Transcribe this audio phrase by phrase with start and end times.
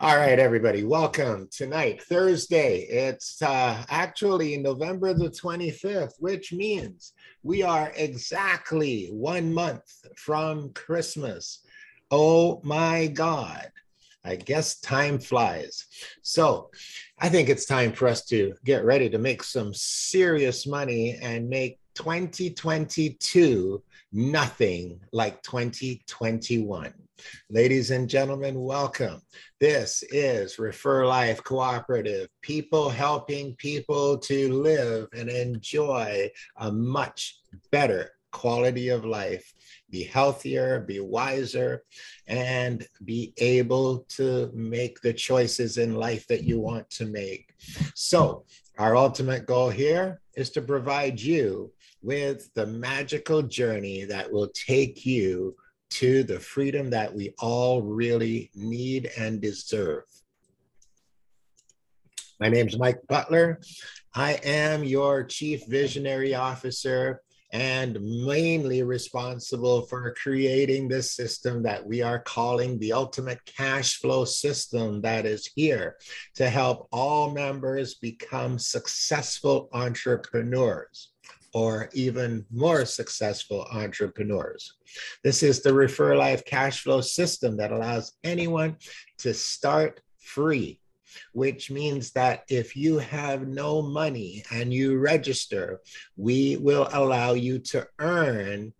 [0.00, 2.78] All right, everybody, welcome tonight, Thursday.
[2.80, 7.12] It's uh, actually November the 25th, which means
[7.44, 9.84] we are exactly one month
[10.16, 11.60] from Christmas.
[12.10, 13.70] Oh my God.
[14.24, 15.86] I guess time flies.
[16.22, 16.70] So
[17.20, 21.48] I think it's time for us to get ready to make some serious money and
[21.48, 23.80] make 2022
[24.12, 26.92] nothing like 2021.
[27.50, 29.20] Ladies and gentlemen, welcome.
[29.60, 37.38] This is Refer Life Cooperative, people helping people to live and enjoy a much
[37.70, 39.54] better quality of life,
[39.90, 41.84] be healthier, be wiser,
[42.26, 47.54] and be able to make the choices in life that you want to make.
[47.94, 48.44] So,
[48.76, 51.72] our ultimate goal here is to provide you
[52.02, 55.54] with the magical journey that will take you
[55.94, 60.02] to the freedom that we all really need and deserve.
[62.40, 63.60] My name is Mike Butler.
[64.12, 72.02] I am your Chief Visionary Officer and mainly responsible for creating this system that we
[72.02, 75.96] are calling the ultimate cash flow system that is here
[76.34, 81.13] to help all members become successful entrepreneurs
[81.54, 84.74] or even more successful entrepreneurs.
[85.22, 88.76] This is the Refer Life cash flow system that allows anyone
[89.18, 90.80] to start free,
[91.32, 95.80] which means that if you have no money and you register,
[96.16, 98.72] we will allow you to earn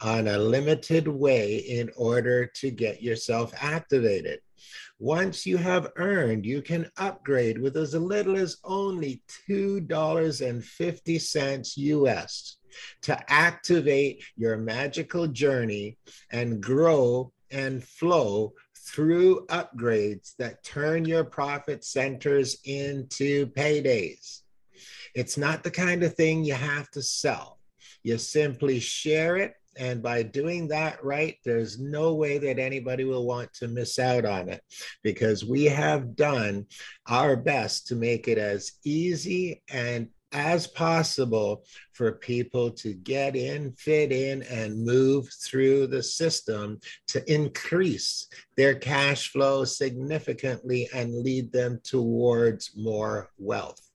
[0.00, 4.40] on a limited way in order to get yourself activated.
[5.02, 12.56] Once you have earned, you can upgrade with as little as only $2.50 US
[13.00, 15.98] to activate your magical journey
[16.30, 24.42] and grow and flow through upgrades that turn your profit centers into paydays.
[25.16, 27.58] It's not the kind of thing you have to sell.
[28.04, 33.26] You simply share it and by doing that right, there's no way that anybody will
[33.26, 34.62] want to miss out on it
[35.02, 36.66] because we have done
[37.08, 43.72] our best to make it as easy and as possible for people to get in,
[43.72, 51.52] fit in, and move through the system to increase their cash flow significantly and lead
[51.52, 53.91] them towards more wealth.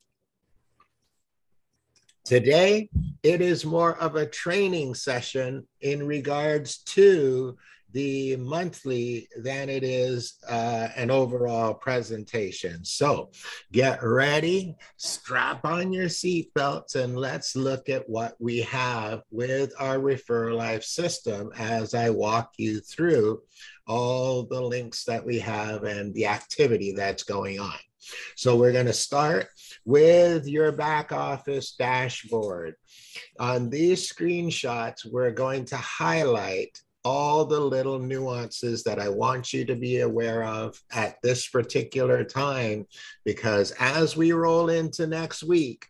[2.28, 2.90] Today,
[3.24, 7.56] it is more of a training session in regards to
[7.94, 12.84] the monthly than it is uh, an overall presentation.
[12.84, 13.32] So
[13.72, 19.98] get ready, strap on your seatbelts, and let's look at what we have with our
[19.98, 23.40] Refer Life system as I walk you through
[23.88, 27.80] all the links that we have and the activity that's going on.
[28.36, 29.48] So we're going to start
[29.88, 32.76] with your back office dashboard.
[33.40, 39.64] On these screenshots, we're going to highlight all the little nuances that I want you
[39.64, 42.86] to be aware of at this particular time,
[43.24, 45.86] because as we roll into next week,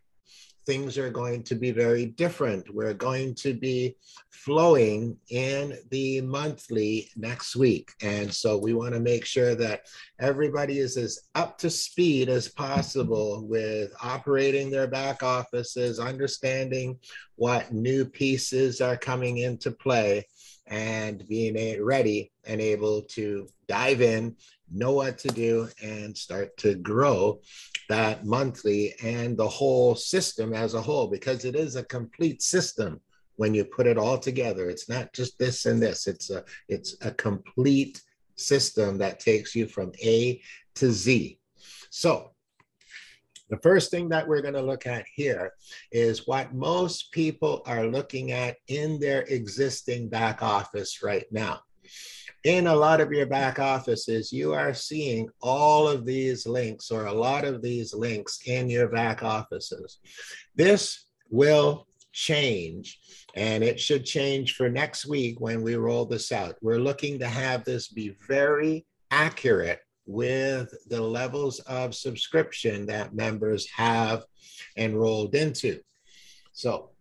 [0.68, 2.72] things are going to be very different.
[2.72, 3.96] We're going to be
[4.30, 7.94] flowing in the monthly next week.
[8.02, 9.88] And so we want to make sure that
[10.20, 17.00] everybody is as up to speed as possible with operating their back offices, understanding
[17.38, 20.28] what new pieces are coming into play
[20.68, 24.36] and being ready and able to dive in,
[24.70, 27.40] know what to do, and start to grow
[27.90, 33.00] that monthly and the whole system as a whole, because it is a complete system
[33.36, 34.70] when you put it all together.
[34.70, 38.02] It's not just this and this, it's a, it's a complete
[38.36, 40.42] system that takes you from A
[40.76, 41.40] to Z.
[41.90, 42.32] So,
[43.50, 45.54] the first thing that we're going to look at here
[45.92, 51.62] is what most people are looking at in their existing back office right now.
[52.48, 57.08] In a lot of your back offices, you are seeing all of these links or
[57.08, 60.00] a lot of these links in your back offices.
[60.56, 63.00] This will change
[63.36, 66.56] and it should change for next week when we roll this out.
[66.62, 73.70] We're looking to have this be very accurate with the levels of subscription that members
[73.76, 74.24] have
[74.78, 75.82] enrolled into.
[76.54, 76.92] So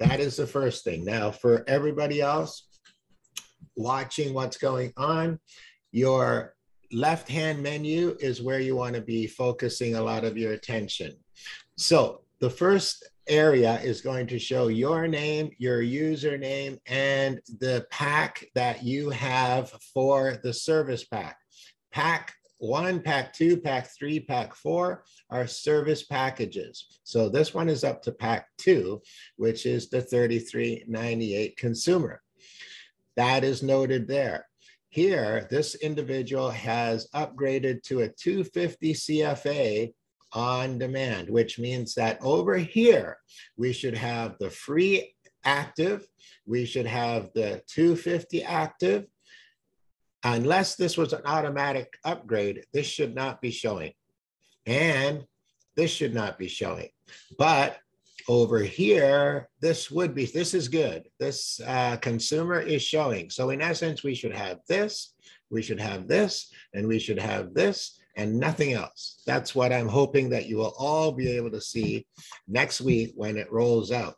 [0.00, 1.04] that is the first thing.
[1.04, 2.67] Now, for everybody else
[3.78, 5.38] watching what's going on,
[5.92, 6.54] your
[6.92, 11.12] left hand menu is where you want to be focusing a lot of your attention.
[11.76, 18.44] So the first area is going to show your name, your username, and the pack
[18.54, 21.36] that you have for the service pack.
[21.92, 27.00] Pack one, pack two, pack three, pack four are service packages.
[27.04, 29.00] So this one is up to pack two,
[29.36, 32.20] which is the 3398 consumer.
[33.18, 34.46] That is noted there.
[34.90, 39.92] Here, this individual has upgraded to a 250 CFA
[40.32, 43.16] on demand, which means that over here,
[43.56, 46.06] we should have the free active,
[46.46, 49.06] we should have the 250 active.
[50.22, 53.94] Unless this was an automatic upgrade, this should not be showing.
[54.64, 55.24] And
[55.74, 56.90] this should not be showing.
[57.36, 57.78] But
[58.28, 61.08] over here, this would be, this is good.
[61.18, 63.30] This uh, consumer is showing.
[63.30, 65.14] So in essence, we should have this,
[65.50, 69.22] we should have this, and we should have this, and nothing else.
[69.26, 72.06] That's what I'm hoping that you will all be able to see
[72.46, 74.14] next week when it rolls out.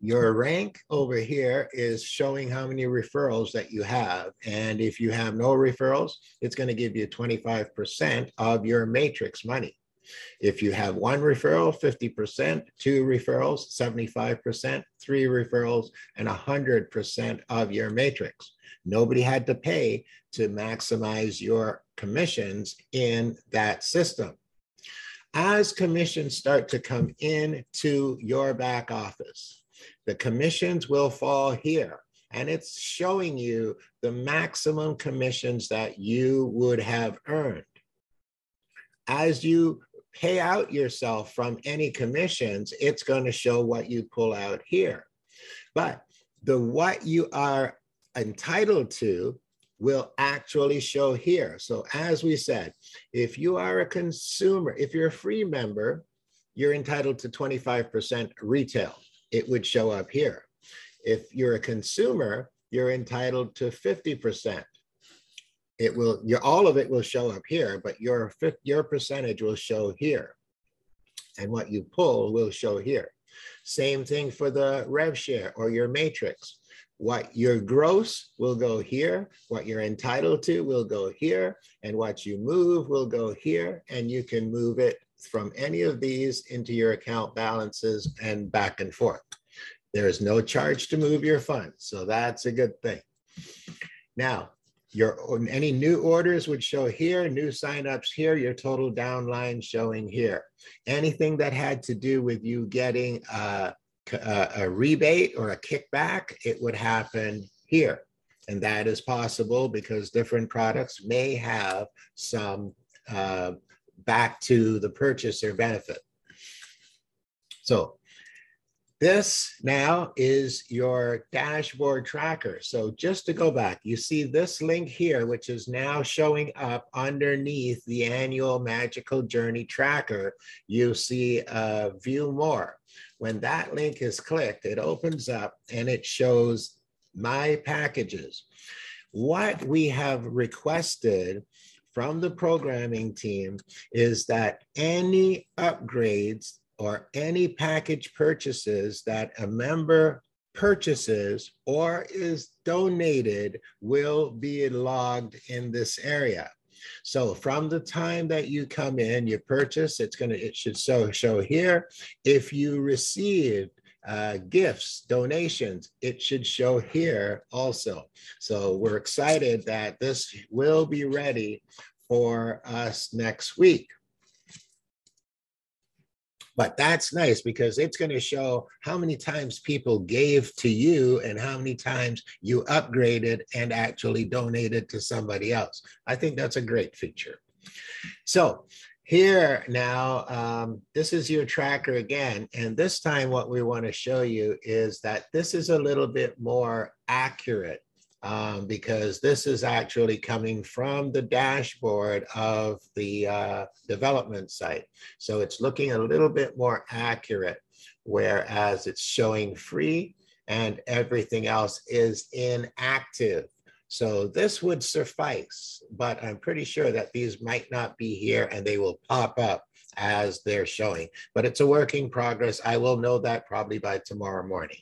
[0.00, 4.30] Your rank over here is showing how many referrals that you have.
[4.46, 9.44] And if you have no referrals, it's going to give you 25% of your matrix
[9.44, 9.77] money.
[10.40, 17.90] If you have one referral, 50%, two referrals, 75%, three referrals, and 100% of your
[17.90, 18.52] matrix.
[18.84, 24.34] Nobody had to pay to maximize your commissions in that system.
[25.34, 29.62] As commissions start to come into your back office,
[30.06, 32.00] the commissions will fall here
[32.30, 37.64] and it's showing you the maximum commissions that you would have earned.
[39.06, 39.80] As you
[40.18, 45.04] pay out yourself from any commissions, it's going to show what you pull out here.
[45.74, 46.02] But
[46.42, 47.76] the what you are
[48.16, 49.38] entitled to
[49.78, 51.56] will actually show here.
[51.58, 52.72] So as we said,
[53.12, 56.04] if you are a consumer, if you're a free member,
[56.56, 58.96] you're entitled to 25% retail.
[59.30, 60.44] It would show up here.
[61.04, 64.64] If you're a consumer, you're entitled to 50%
[65.78, 68.32] it will your all of it will show up here, but your
[68.62, 70.34] your percentage will show here,
[71.38, 73.10] and what you pull will show here.
[73.64, 76.58] Same thing for the rev share or your matrix.
[76.96, 82.26] What your gross will go here, what you're entitled to will go here, and what
[82.26, 84.98] you move will go here, and you can move it
[85.30, 89.20] from any of these into your account balances and back and forth.
[89.94, 93.00] There is no charge to move your funds, so that's a good thing.
[94.16, 94.50] Now,
[94.90, 95.18] your
[95.48, 100.44] any new orders would show here, new signups here, your total downline showing here.
[100.86, 103.74] Anything that had to do with you getting a,
[104.12, 108.00] a, a rebate or a kickback, it would happen here.
[108.48, 112.72] And that is possible because different products may have some
[113.10, 113.52] uh,
[114.06, 115.98] back to the purchaser benefit.
[117.62, 117.97] So
[119.00, 122.58] this now is your dashboard tracker.
[122.60, 126.88] So just to go back, you see this link here, which is now showing up
[126.94, 130.34] underneath the annual magical journey tracker.
[130.66, 132.76] You see uh, view more.
[133.18, 136.78] When that link is clicked, it opens up and it shows
[137.14, 138.44] my packages.
[139.12, 141.44] What we have requested
[141.92, 143.58] from the programming team
[143.92, 150.22] is that any upgrades or any package purchases that a member
[150.54, 156.50] purchases or is donated will be logged in this area.
[157.02, 161.10] So from the time that you come in, you purchase, it's to, it should show,
[161.10, 161.88] show here.
[162.24, 163.70] If you received
[164.06, 168.08] uh, gifts, donations, it should show here also.
[168.40, 171.62] So we're excited that this will be ready
[172.08, 173.88] for us next week.
[176.58, 181.20] But that's nice because it's going to show how many times people gave to you
[181.20, 185.80] and how many times you upgraded and actually donated to somebody else.
[186.08, 187.38] I think that's a great feature.
[188.24, 188.64] So
[189.04, 192.48] here now, um, this is your tracker again.
[192.52, 196.08] And this time what we want to show you is that this is a little
[196.08, 197.82] bit more accurate
[198.22, 204.84] um, because this is actually coming from the dashboard of the uh, development site.
[205.18, 207.58] So it's looking a little bit more accurate,
[208.02, 210.16] whereas it's showing free
[210.48, 213.46] and everything else is inactive.
[213.88, 218.66] So this would suffice, but I'm pretty sure that these might not be here and
[218.66, 219.64] they will pop up
[219.96, 222.60] as they're showing, but it's a working progress.
[222.64, 224.78] I will know that probably by tomorrow morning.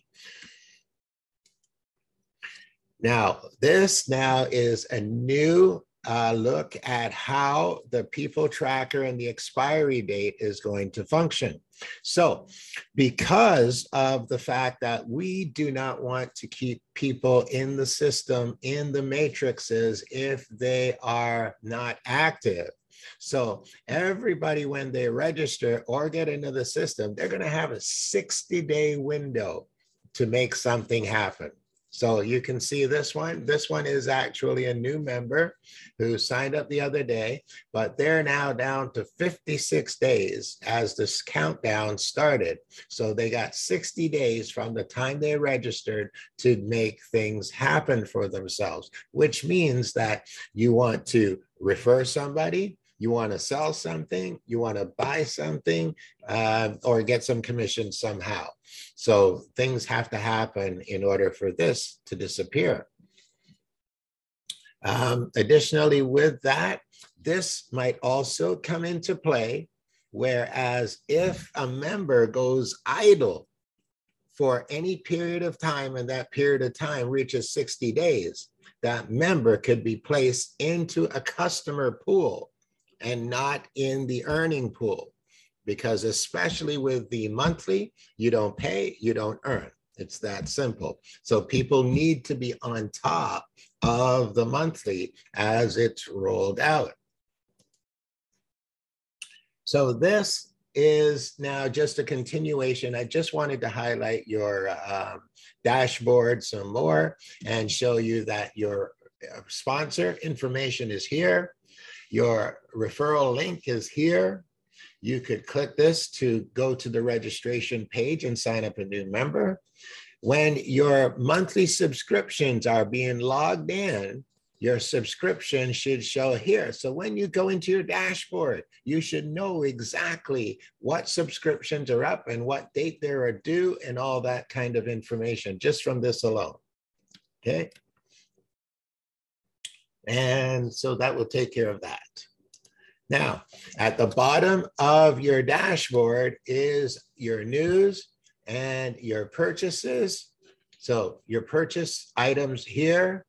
[3.00, 9.28] Now, this now is a new uh, look at how the people tracker and the
[9.28, 11.60] expiry date is going to function.
[12.02, 12.46] So,
[12.94, 18.56] because of the fact that we do not want to keep people in the system,
[18.62, 22.70] in the matrices, if they are not active,
[23.18, 27.80] so everybody, when they register or get into the system, they're going to have a
[27.80, 29.66] 60 day window
[30.14, 31.50] to make something happen.
[31.96, 33.46] So you can see this one.
[33.46, 35.56] This one is actually a new member
[35.98, 41.22] who signed up the other day, but they're now down to 56 days as this
[41.22, 42.58] countdown started.
[42.90, 46.10] So they got 60 days from the time they registered
[46.40, 53.10] to make things happen for themselves, which means that you want to refer somebody, you
[53.10, 55.94] want to sell something, you want to buy something,
[56.28, 58.46] uh, or get some commission somehow.
[58.94, 62.86] So things have to happen in order for this to disappear.
[64.84, 66.80] Um, additionally, with that,
[67.20, 69.68] this might also come into play.
[70.12, 73.48] Whereas if a member goes idle
[74.32, 78.48] for any period of time and that period of time reaches 60 days,
[78.82, 82.50] that member could be placed into a customer pool
[83.00, 85.12] and not in the earning pool.
[85.64, 89.70] Because especially with the monthly, you don't pay, you don't earn.
[89.96, 91.00] It's that simple.
[91.22, 93.46] So people need to be on top
[93.82, 96.92] of the monthly as it's rolled out.
[99.64, 102.94] So this is now just a continuation.
[102.94, 105.22] I just wanted to highlight your um,
[105.64, 108.92] dashboard some more and show you that your
[109.34, 111.55] uh, sponsor information is here.
[112.10, 114.44] Your referral link is here.
[115.00, 119.10] You could click this to go to the registration page and sign up a new
[119.10, 119.60] member.
[120.20, 124.24] When your monthly subscriptions are being logged in,
[124.58, 126.72] your subscription should show here.
[126.72, 132.28] So when you go into your dashboard, you should know exactly what subscriptions are up
[132.28, 136.24] and what date they are due and all that kind of information just from this
[136.24, 136.54] alone.
[137.46, 137.70] Okay.
[140.06, 142.00] And so that will take care of that.
[143.08, 143.42] Now,
[143.78, 148.08] at the bottom of your dashboard is your news
[148.46, 150.30] and your purchases.
[150.78, 153.24] So your purchase items here,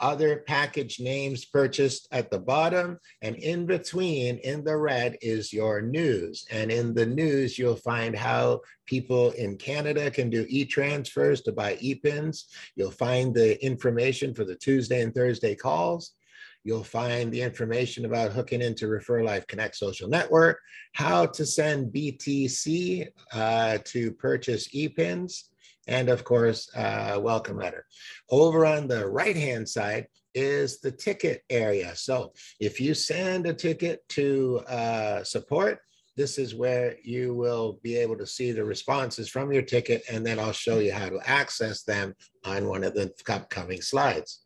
[0.00, 5.80] other package names purchased at the bottom, and in between, in the red, is your
[5.80, 6.44] news.
[6.50, 11.76] And in the news, you'll find how people in Canada can do e-transfers to buy
[11.80, 12.46] e-pins.
[12.76, 16.12] You'll find the information for the Tuesday and Thursday calls.
[16.64, 20.58] You'll find the information about hooking into Refer Life Connect social network,
[20.92, 25.49] how to send BTC uh, to purchase e-pins,
[25.90, 27.84] and of course, welcome letter.
[28.30, 31.94] Over on the right-hand side is the ticket area.
[31.96, 35.80] So if you send a ticket to uh, support,
[36.16, 40.24] this is where you will be able to see the responses from your ticket, and
[40.24, 44.40] then I'll show you how to access them on one of the upcoming slides.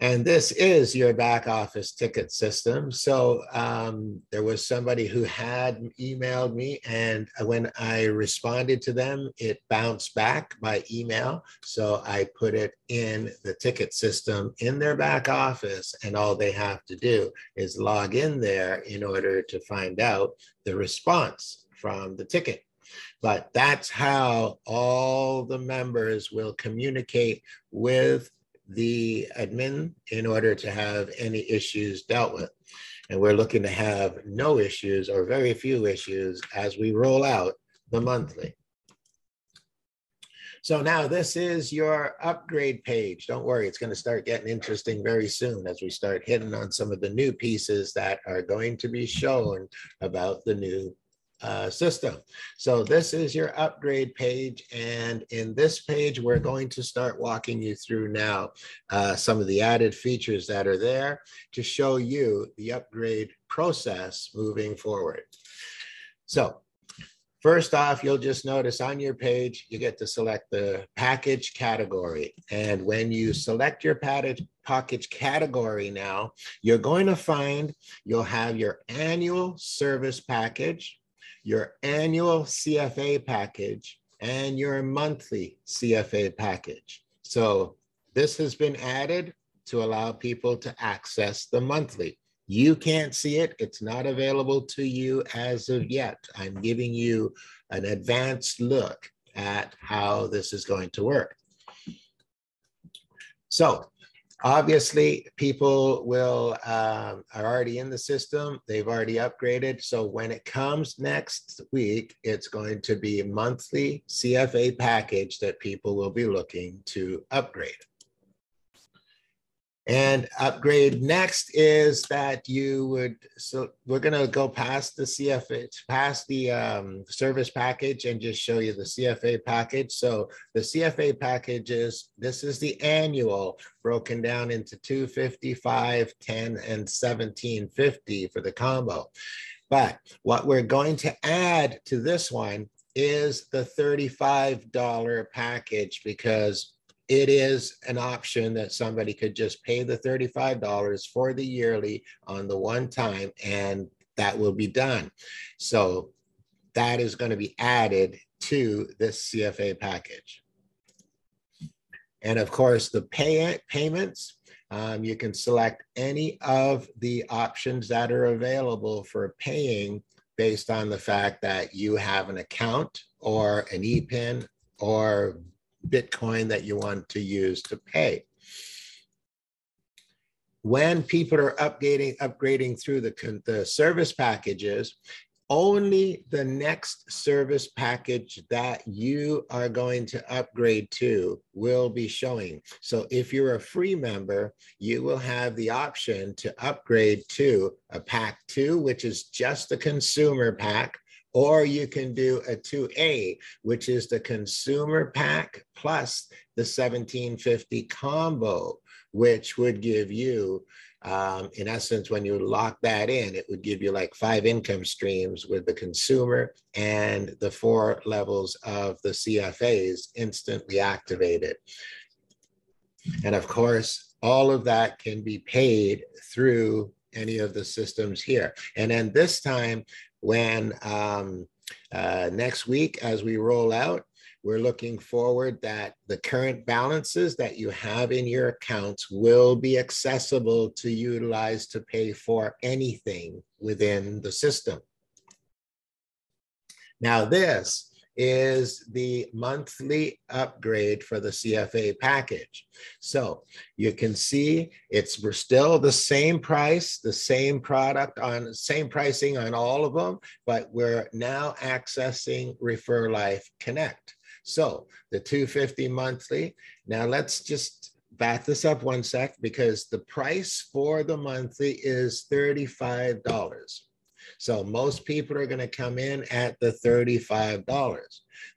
[0.00, 2.90] And this is your back office ticket system.
[2.90, 9.30] So um, there was somebody who had emailed me, and when I responded to them,
[9.38, 11.44] it bounced back by email.
[11.62, 16.52] So I put it in the ticket system in their back office, and all they
[16.52, 20.32] have to do is log in there in order to find out
[20.64, 22.64] the response from the ticket.
[23.22, 28.30] But that's how all the members will communicate with
[28.68, 32.50] the admin in order to have any issues dealt with.
[33.10, 37.54] And we're looking to have no issues or very few issues as we roll out
[37.90, 38.54] the monthly.
[40.62, 43.26] So now this is your upgrade page.
[43.26, 46.72] Don't worry, it's going to start getting interesting very soon as we start hitting on
[46.72, 49.68] some of the new pieces that are going to be shown
[50.00, 50.96] about the new
[51.44, 52.16] uh, system.
[52.56, 54.64] So this is your upgrade page.
[54.72, 58.52] And in this page, we're going to start walking you through now
[58.90, 61.20] uh, some of the added features that are there
[61.52, 65.22] to show you the upgrade process moving forward.
[66.26, 66.62] So
[67.44, 72.32] First off, you'll just notice on your page, you get to select the package category.
[72.50, 76.32] And when you select your package category now,
[76.62, 77.74] you're going to find
[78.06, 80.98] you'll have your annual service package,
[81.44, 87.04] your annual CFA package and your monthly CFA package.
[87.22, 87.76] So
[88.14, 89.34] this has been added
[89.66, 92.18] to allow people to access the monthly.
[92.46, 93.54] You can't see it.
[93.58, 96.18] It's not available to you as of yet.
[96.36, 97.32] I'm giving you
[97.70, 101.36] an advanced look at how this is going to work.
[103.48, 103.90] So
[104.44, 108.60] Obviously, people will um, are already in the system.
[108.68, 109.82] They've already upgraded.
[109.82, 115.60] So when it comes next week, it's going to be a monthly CFA package that
[115.60, 117.72] people will be looking to upgrade.
[119.86, 125.68] And upgrade next is that you would, so we're going to go past the CFA,
[125.88, 129.92] past the um, service package and just show you the CFA package.
[129.92, 136.88] So the CFA package is, this is the annual broken down into 255, 10, and
[136.88, 139.10] 1750 for the combo.
[139.68, 146.72] But what we're going to add to this one is the $35 package because
[147.08, 152.48] it is an option that somebody could just pay the $35 for the yearly on
[152.48, 155.10] the one time and that will be done.
[155.58, 156.10] So
[156.74, 160.42] that is going to be added to this CFA package.
[162.22, 164.38] And of course, the pay payments,
[164.70, 170.02] um, you can select any of the options that are available for paying
[170.36, 174.46] based on the fact that you have an account or an EPIN
[174.78, 175.38] or
[175.88, 178.24] Bitcoin that you want to use to pay.
[180.62, 184.96] When people are upgrading, upgrading through the, the service packages,
[185.50, 192.62] only the next service package that you are going to upgrade to will be showing.
[192.80, 198.00] So if you're a free member, you will have the option to upgrade to a
[198.00, 200.98] pack two, which is just the consumer pack,
[201.34, 208.78] or you can do a 2A, which is the consumer pack plus the 1750 combo,
[209.10, 210.64] which would give you,
[211.02, 214.84] um, in essence, when you lock that in, it would give you like five income
[214.84, 221.56] streams with the consumer and the four levels of the CFAs instantly activated.
[223.24, 228.54] And of course, all of that can be paid through any of the systems here.
[228.76, 229.84] And then this time,
[230.24, 231.46] when um,
[231.92, 234.04] uh, next week, as we roll out,
[234.42, 239.78] we're looking forward that the current balances that you have in your accounts will be
[239.78, 244.80] accessible to utilize to pay for anything within the system.
[247.02, 252.66] Now, this is the monthly upgrade for the CFA package.
[253.00, 253.42] So
[253.76, 259.38] you can see it's we're still the same price, the same product on same pricing
[259.38, 264.14] on all of them, but we're now accessing Refer Life Connect.
[264.44, 266.54] So the 250 monthly.
[266.86, 272.26] Now let's just back this up one sec because the price for the monthly is
[272.30, 273.20] $35.
[274.38, 277.64] So most people are going to come in at the $35.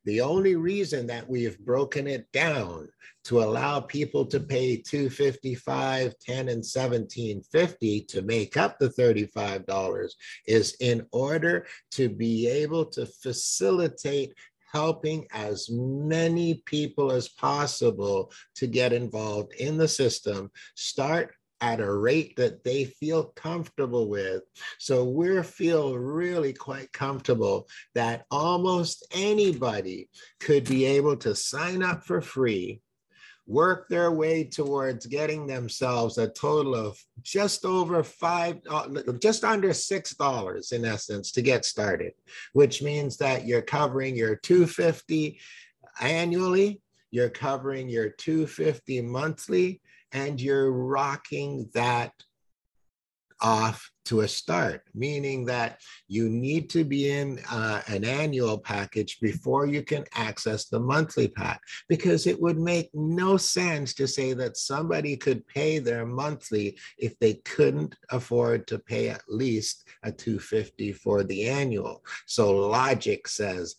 [0.06, 2.90] The only reason that we have broken it down
[3.26, 10.12] to allow people to pay 255 10 and 1750 to make up the $35
[10.46, 14.34] is in order to be able to facilitate
[14.72, 21.94] helping as many people as possible to get involved in the system, start at a
[21.94, 24.44] rate that they feel comfortable with.
[24.80, 32.04] So we feel really quite comfortable that almost anybody could be able to sign up
[32.04, 32.82] for free,
[33.48, 38.88] work their way towards getting themselves a total of just over five, uh,
[39.20, 42.14] just under six dollars in essence to get started,
[42.54, 45.40] which means that you're covering your 250
[46.02, 52.12] annually, you're covering your 250 monthly, and you're rocking that
[53.42, 59.20] off to a start, meaning that you need to be in uh, an annual package
[59.20, 64.34] before you can access the monthly pack, because it would make no sense to say
[64.34, 70.12] that somebody could pay their monthly if they couldn't afford to pay at least a
[70.12, 72.04] 250 for the annual.
[72.26, 73.76] So logic says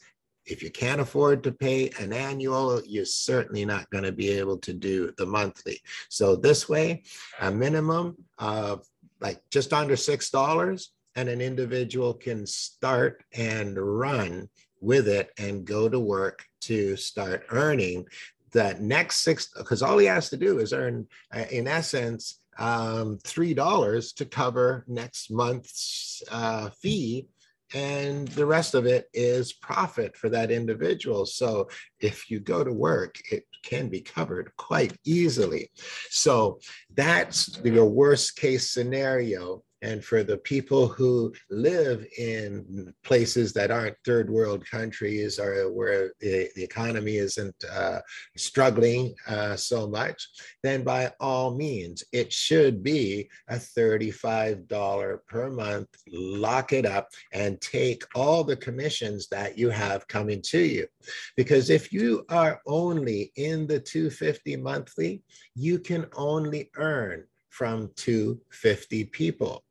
[0.49, 4.59] if you can't afford to pay an annual, you're certainly not going to be able
[4.59, 5.81] to do the monthly.
[6.09, 7.03] So this way,
[7.41, 8.87] a minimum of
[9.21, 14.49] like just under $6 and an individual can start and run
[14.81, 18.07] with it and go to work to start earning
[18.53, 23.19] that next six, because all he has to do is earn, uh, in essence, um,
[23.19, 27.27] $3 to cover next month's uh, fee
[27.75, 31.27] and the rest of it is profit for that individual.
[31.27, 31.69] So
[32.01, 35.71] if you go to work, it can be covered quite easily.
[36.11, 36.61] So
[36.95, 43.97] that's your worst case scenario And for the people who live in places that aren't
[44.05, 48.01] third world countries or where the, the economy isn't uh,
[48.37, 50.29] struggling uh, so much,
[50.65, 55.89] then by all means, it should be a $35 per month.
[56.11, 60.89] Lock it up and take all the commissions that you have coming to you.
[61.37, 65.23] Because if you are only in the 250 monthly,
[65.55, 69.65] you can only earn from 250 people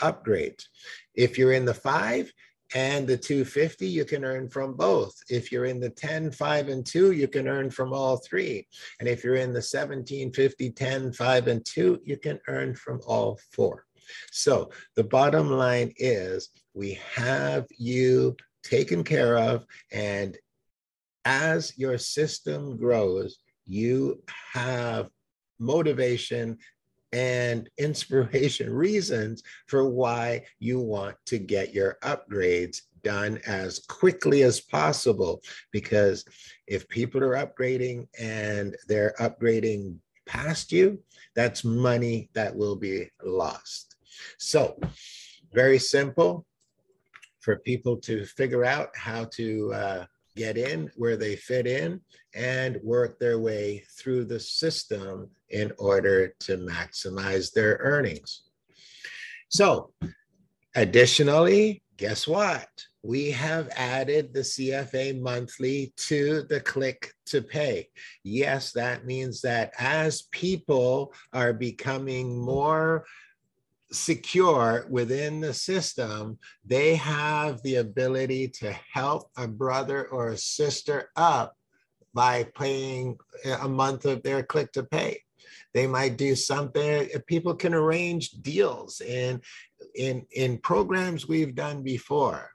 [0.00, 0.64] upgrades.
[1.14, 2.32] If you're in the five
[2.74, 5.14] and the 250, you can earn from both.
[5.28, 8.66] If you're in the 10, 5, and 2, you can earn from all three.
[8.98, 13.00] And if you're in the 17, 50, 10, 5, and 2, you can earn from
[13.06, 13.84] all four.
[14.32, 19.64] So the bottom line is we have you taken care of.
[19.92, 20.36] And
[21.24, 25.08] as your system grows, you have
[25.58, 26.58] motivation
[27.14, 34.60] and inspiration reasons for why you want to get your upgrades done as quickly as
[34.60, 35.40] possible.
[35.70, 36.24] Because
[36.66, 39.96] if people are upgrading and they're upgrading
[40.26, 40.98] past you,
[41.36, 43.94] that's money that will be lost.
[44.38, 44.78] So,
[45.52, 46.46] very simple
[47.40, 50.04] for people to figure out how to uh,
[50.36, 52.00] get in where they fit in
[52.34, 58.42] and work their way through the system in order to maximize their earnings.
[59.48, 59.92] So,
[60.74, 62.68] additionally, guess what?
[63.02, 67.88] We have added the CFA monthly to the click to pay.
[68.24, 73.04] Yes, that means that as people are becoming more
[73.94, 81.10] secure within the system, they have the ability to help a brother or a sister
[81.16, 81.56] up
[82.12, 83.16] by paying
[83.62, 85.20] a month of their click to pay.
[85.72, 87.08] They might do something.
[87.26, 89.40] People can arrange deals in
[89.96, 92.50] in in programs we've done before.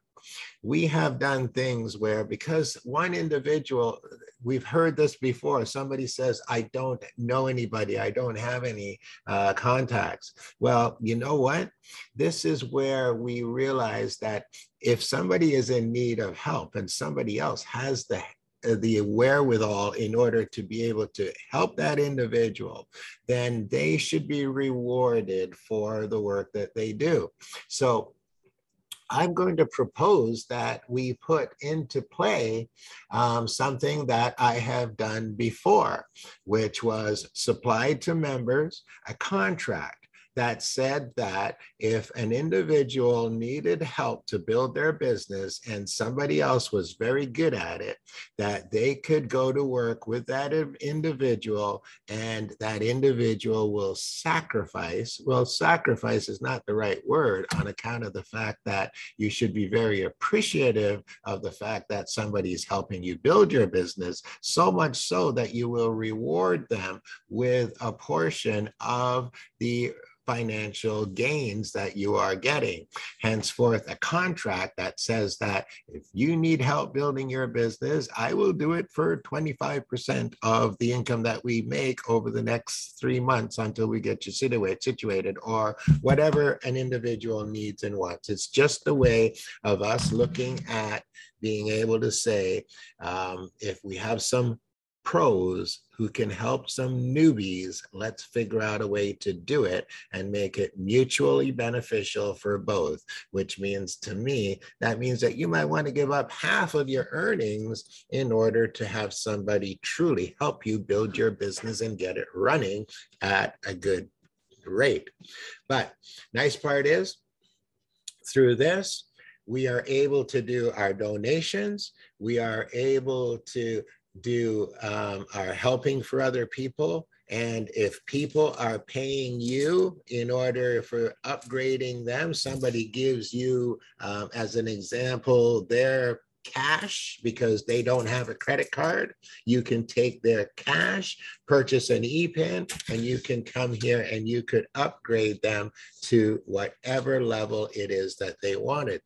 [0.61, 3.99] We have done things where because one individual,
[4.43, 5.65] we've heard this before.
[5.65, 7.99] Somebody says, "I don't know anybody.
[7.99, 11.69] I don't have any uh, contacts." Well, you know what?
[12.15, 14.45] This is where we realize that
[14.81, 18.23] if somebody is in need of help and somebody else has the
[18.61, 22.87] the wherewithal in order to be able to help that individual,
[23.27, 27.29] then they should be rewarded for the work that they do.
[27.67, 28.13] So
[29.09, 32.69] I'm going to propose that we put into play
[33.11, 36.05] um, something that I have done before,
[36.45, 39.98] which was supplied to members a contract
[40.39, 46.71] that said that if an individual needed help to build their business and somebody else
[46.71, 47.97] was very good at it,
[48.37, 55.19] that they could go to work with that individual and that individual will sacrifice.
[55.25, 59.53] Well, sacrifice is not the right word on account of the fact that you should
[59.53, 64.71] be very appreciative of the fact that somebody is helping you build your business, so
[64.71, 69.91] much so that you will reward them with a portion of the
[70.29, 72.85] financial gains that you are getting.
[73.19, 78.53] Henceforth, a contract that says that if you need help building your business, I will
[78.53, 83.57] do it for 25% of the income that we make over the next three months
[83.57, 88.29] until we get you situated, or whatever an individual needs and wants.
[88.29, 91.03] It's just a way of us looking at
[91.41, 92.65] being able to say,
[93.01, 94.59] um, if we have some
[95.03, 100.31] pros who can help some newbies, let's figure out a way to do it and
[100.31, 105.65] make it mutually beneficial for both, which means to me, that means that you might
[105.65, 110.65] want to give up half of your earnings in order to have somebody truly help
[110.65, 112.85] you build your business and get it running
[113.21, 114.09] at a good
[114.65, 115.09] rate.
[115.67, 115.93] But
[116.33, 117.17] nice part is
[118.31, 119.05] through this,
[119.49, 121.93] we are able to do our donations.
[122.19, 123.81] We are able to
[124.21, 127.07] do um, are helping for other people.
[127.29, 134.29] And if people are paying you in order for upgrading them somebody gives you um,
[134.33, 139.13] as an example their cash because they don't have a credit card
[139.45, 141.17] you can take their cash
[141.47, 145.69] purchase an epin and you can come here and you could upgrade them
[146.01, 149.01] to whatever level it is that they wanted.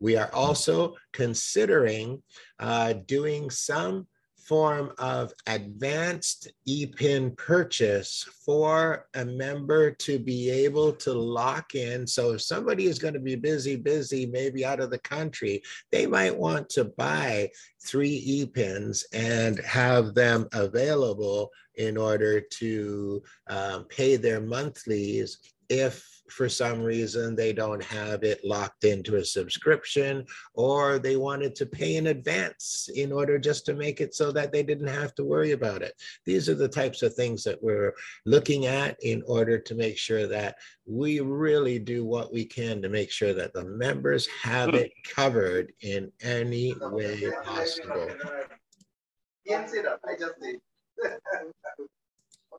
[0.00, 2.22] We are also considering
[2.58, 4.06] uh, doing some
[4.52, 12.06] form of advanced EPIN purchase for a member to be able to lock in.
[12.06, 16.06] So if somebody is going to be busy, busy, maybe out of the country, they
[16.06, 17.48] might want to buy
[17.82, 25.38] three EPINs and have them available in order to um, pay their monthlies
[25.70, 31.54] if for some reason they don't have it locked into a subscription or they wanted
[31.54, 35.14] to pay in advance in order just to make it so that they didn't have
[35.14, 35.92] to worry about it.
[36.24, 40.26] These are the types of things that we're looking at in order to make sure
[40.26, 44.92] that we really do what we can to make sure that the members have it
[45.04, 48.08] covered in any way possible.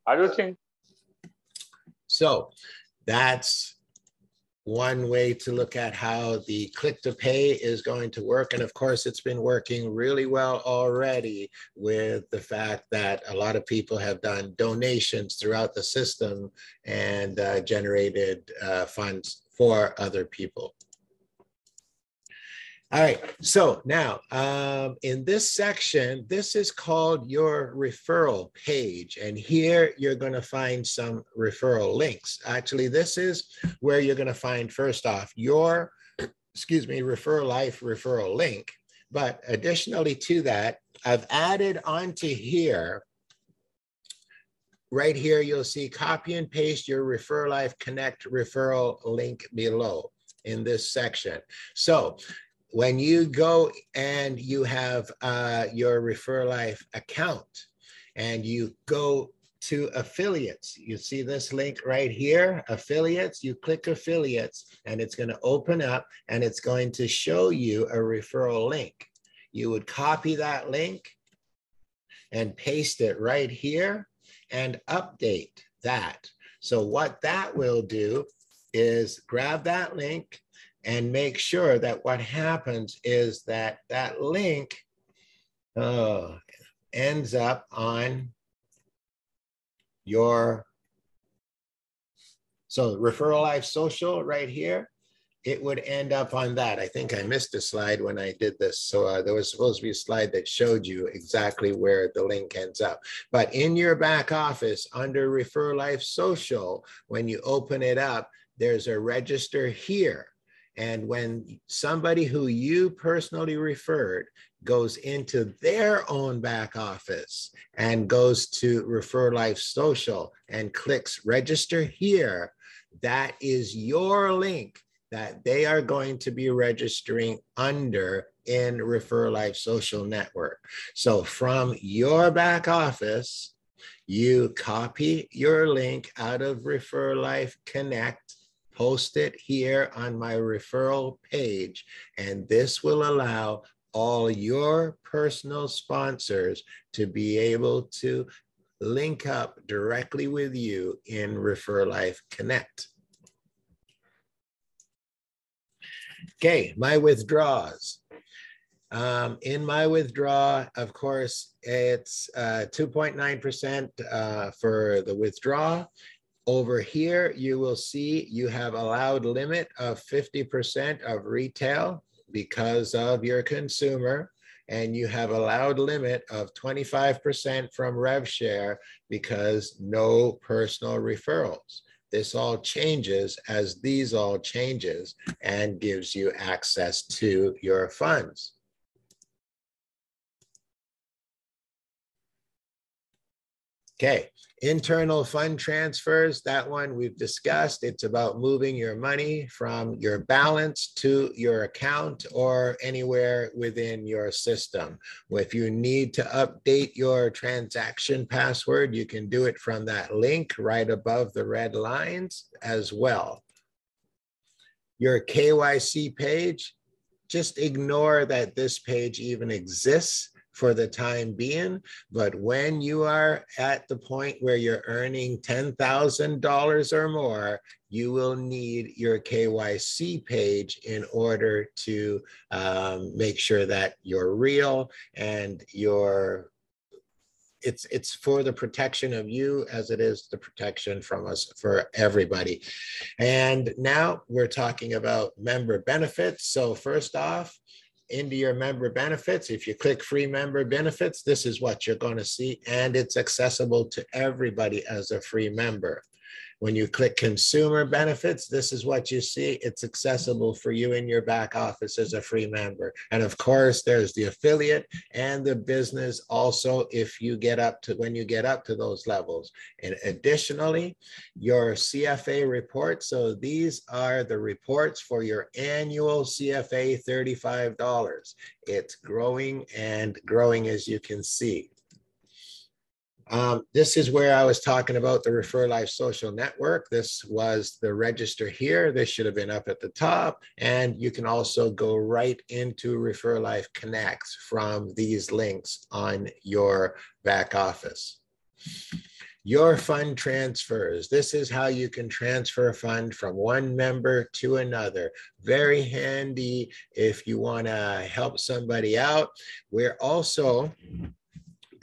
[0.06, 0.58] I do think
[2.08, 2.52] so
[3.06, 3.76] that's
[4.66, 8.54] one way to look at how the click to pay is going to work.
[8.54, 13.58] And of course, it's been working really well already with the fact that a lot
[13.58, 16.50] of people have done donations throughout the system
[16.86, 20.76] and uh, generated uh, funds for other people.
[22.94, 29.18] All right, so now um, in this section, this is called your referral page.
[29.20, 32.38] And here you're gonna find some referral links.
[32.46, 33.46] Actually, this is
[33.80, 35.92] where you're gonna find first off your,
[36.54, 38.72] excuse me, Refer Life referral link.
[39.12, 43.02] But additionally to that, I've added onto here,
[44.92, 50.12] right here, you'll see copy and paste your Refer Life Connect referral link below
[50.46, 51.40] in this section.
[51.74, 52.18] So
[52.74, 57.46] when you go and you have uh, your Refer Life account
[58.16, 59.30] and you go
[59.62, 65.30] to affiliates, you see this link right here, affiliates, you click affiliates and it's going
[65.30, 68.96] to open up and it's going to show you a referral link.
[69.52, 71.08] You would copy that link
[72.32, 74.08] and paste it right here
[74.50, 76.28] and update that.
[76.60, 78.26] So what that will do
[78.74, 80.42] is grab that link
[80.86, 84.78] and make sure that what happens is that that link
[85.76, 86.36] uh,
[86.92, 88.30] ends up on
[90.06, 90.66] your
[92.68, 94.90] so referral life social right here
[95.46, 96.80] it would end up on that.
[96.80, 99.80] I think i missed a slide when i did this so uh, there was supposed
[99.80, 103.02] to be a slide that showed you exactly where the link ends up.
[103.32, 108.88] But in your back office under refer life social when you open it up there's
[108.88, 110.28] a register here
[110.78, 114.26] and when somebody who you personally referred
[114.64, 121.84] goes into their own back office and goes to Refer Life Social and clicks register
[121.84, 122.54] here,
[123.02, 124.80] that is your link
[125.12, 130.60] that they are going to be registering under in Refer Life Social Network.
[130.96, 133.54] So from your back office,
[134.08, 138.36] you copy your link out of Refer Life Connect
[138.76, 141.86] post it here on my referral page,
[142.18, 148.26] and this will allow all your personal sponsors to be able to
[148.82, 152.88] link up directly with you in Refer Life Connect.
[156.42, 158.00] Okay, my withdraws.
[158.92, 165.86] Um, in my withdraw, of course, it's 2.9% uh, uh, for the withdraw
[166.46, 173.24] over here, you will see you have allowed limit of 50% of retail because of
[173.24, 174.32] your consumer,
[174.68, 178.80] and you have allowed limit of 25% from rev share
[179.10, 181.82] because no personal referrals.
[182.12, 188.54] This all changes as these all changes and gives you access to your funds.
[194.00, 194.30] Okay,
[194.64, 197.84] internal fund transfers, that one we've discussed.
[197.84, 204.32] It's about moving your money from your balance to your account or anywhere within your
[204.32, 204.98] system.
[205.30, 210.54] If you need to update your transaction password, you can do it from that link
[210.58, 213.44] right above the red lines as well.
[214.98, 216.74] Your KYC page,
[217.28, 221.82] just ignore that this page even exists for the time being.
[222.12, 228.36] But when you are at the point where you're earning $10,000 or more, you will
[228.36, 236.50] need your KYC page in order to um, make sure that you're real and you're
[237.64, 241.86] it's it's for the protection of you as it is the protection from us for
[241.94, 242.62] everybody
[243.20, 247.58] and now we're talking about member benefits so first off
[248.10, 249.50] into your member benefits.
[249.50, 253.18] If you click free member benefits, this is what you're going to see, and it's
[253.18, 256.04] accessible to everybody as a free member.
[256.64, 259.60] When you click consumer benefits, this is what you see.
[259.62, 262.94] It's accessible for you in your back office as a free member.
[263.12, 267.96] And of course, there's the affiliate and the business also if you get up to
[267.96, 269.52] when you get up to those levels.
[269.84, 270.96] And additionally,
[271.38, 273.04] your CFA report.
[273.04, 278.36] So these are the reports for your annual CFA $35.
[278.68, 281.73] It's growing and growing as you can see.
[283.30, 286.90] Um, this is where I was talking about the Refer Life social network.
[286.90, 288.92] This was the register here.
[288.92, 290.42] This should have been up at the top.
[290.58, 296.96] And you can also go right into Refer Life Connects from these links on your
[297.24, 298.20] back office.
[299.46, 301.10] Your fund transfers.
[301.10, 305.12] This is how you can transfer a fund from one member to another.
[305.42, 309.30] Very handy if you want to help somebody out.
[309.70, 310.74] We're also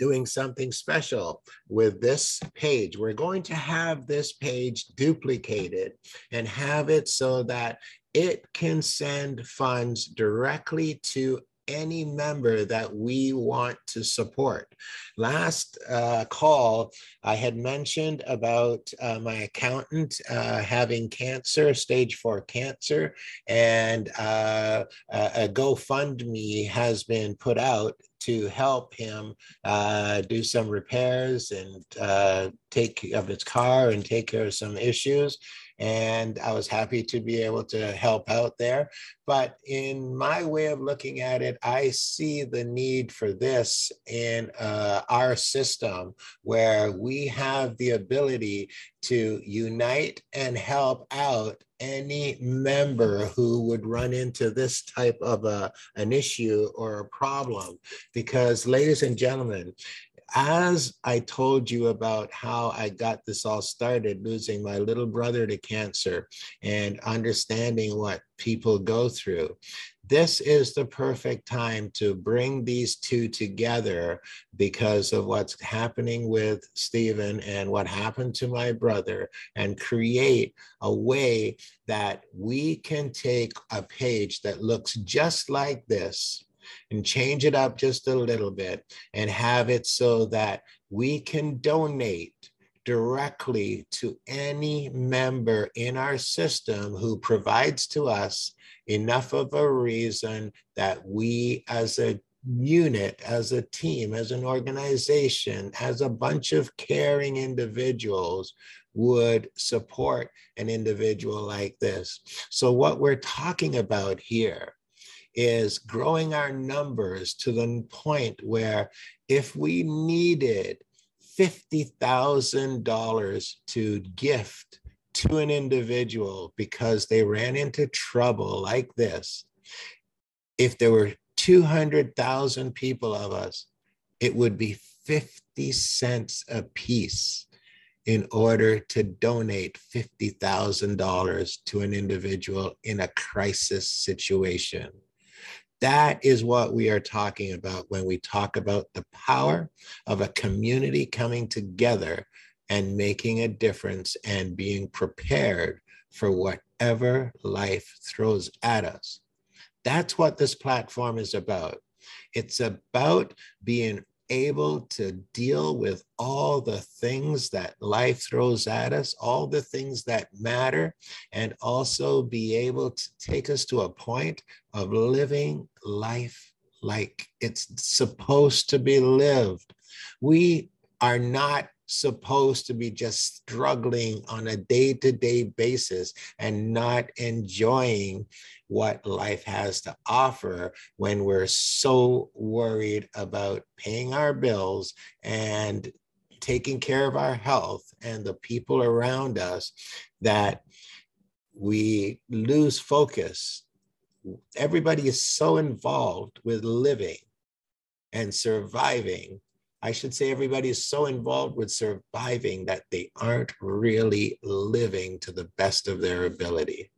[0.01, 2.97] doing something special with this page.
[2.97, 5.93] We're going to have this page duplicated
[6.33, 7.79] and have it so that
[8.15, 14.75] it can send funds directly to any member that we want to support.
[15.17, 22.41] Last uh, call, I had mentioned about uh, my accountant uh, having cancer, stage four
[22.41, 23.15] cancer,
[23.47, 31.50] and uh, a GoFundMe has been put out to help him uh, do some repairs
[31.50, 35.38] and uh, take of his car and take care of some issues
[35.80, 38.90] and I was happy to be able to help out there.
[39.26, 44.50] But in my way of looking at it, I see the need for this in
[44.59, 48.68] uh, our system where we have the ability
[49.02, 55.73] to unite and help out any member who would run into this type of a,
[55.97, 57.79] an issue or a problem.
[58.14, 59.73] Because, ladies and gentlemen,
[60.35, 65.47] as I told you about how I got this all started, losing my little brother
[65.47, 66.29] to cancer
[66.62, 69.57] and understanding what people go through,
[70.11, 74.20] this is the perfect time to bring these two together
[74.57, 80.92] because of what's happening with Stephen and what happened to my brother, and create a
[80.92, 86.44] way that we can take a page that looks just like this
[86.90, 91.59] and change it up just a little bit and have it so that we can
[91.59, 92.50] donate
[92.85, 98.55] directly to any member in our system who provides to us
[98.87, 105.71] enough of a reason that we as a unit, as a team, as an organization,
[105.81, 108.55] as a bunch of caring individuals
[108.95, 112.21] would support an individual like this.
[112.51, 114.75] So, what we're talking about here
[115.35, 118.90] is growing our numbers to the point where
[119.29, 120.79] if we needed
[121.40, 124.81] $50,000 to gift
[125.14, 129.46] to an individual because they ran into trouble like this,
[130.59, 133.64] if there were 200,000 people of us,
[134.20, 134.76] it would be
[135.07, 137.46] 50 cents a piece
[138.05, 144.90] in order to donate $50,000 to an individual in a crisis situation.
[145.81, 149.71] That is what we are talking about when we talk about the power
[150.07, 152.27] of a community coming together
[152.69, 159.21] and making a difference and being prepared for whatever life throws at us.
[159.85, 161.79] That's what this platform is about.
[162.35, 169.14] It's about being able to deal with all the things that life throws at us,
[169.21, 170.95] all the things that matter,
[171.33, 177.69] and also be able to take us to a point of living life like it's
[177.77, 179.75] supposed to be lived.
[180.21, 186.73] We are not supposed to be just struggling on a day to day basis and
[186.73, 188.27] not enjoying
[188.70, 195.92] what life has to offer when we're so worried about paying our bills and
[196.40, 199.72] taking care of our health and the people around us
[200.20, 200.62] that
[201.52, 203.64] we lose focus.
[204.56, 207.18] Everybody is so involved with living
[208.12, 209.40] and surviving
[209.83, 215.33] I should say everybody is so involved with surviving that they aren't really living to
[215.33, 216.90] the best of their ability.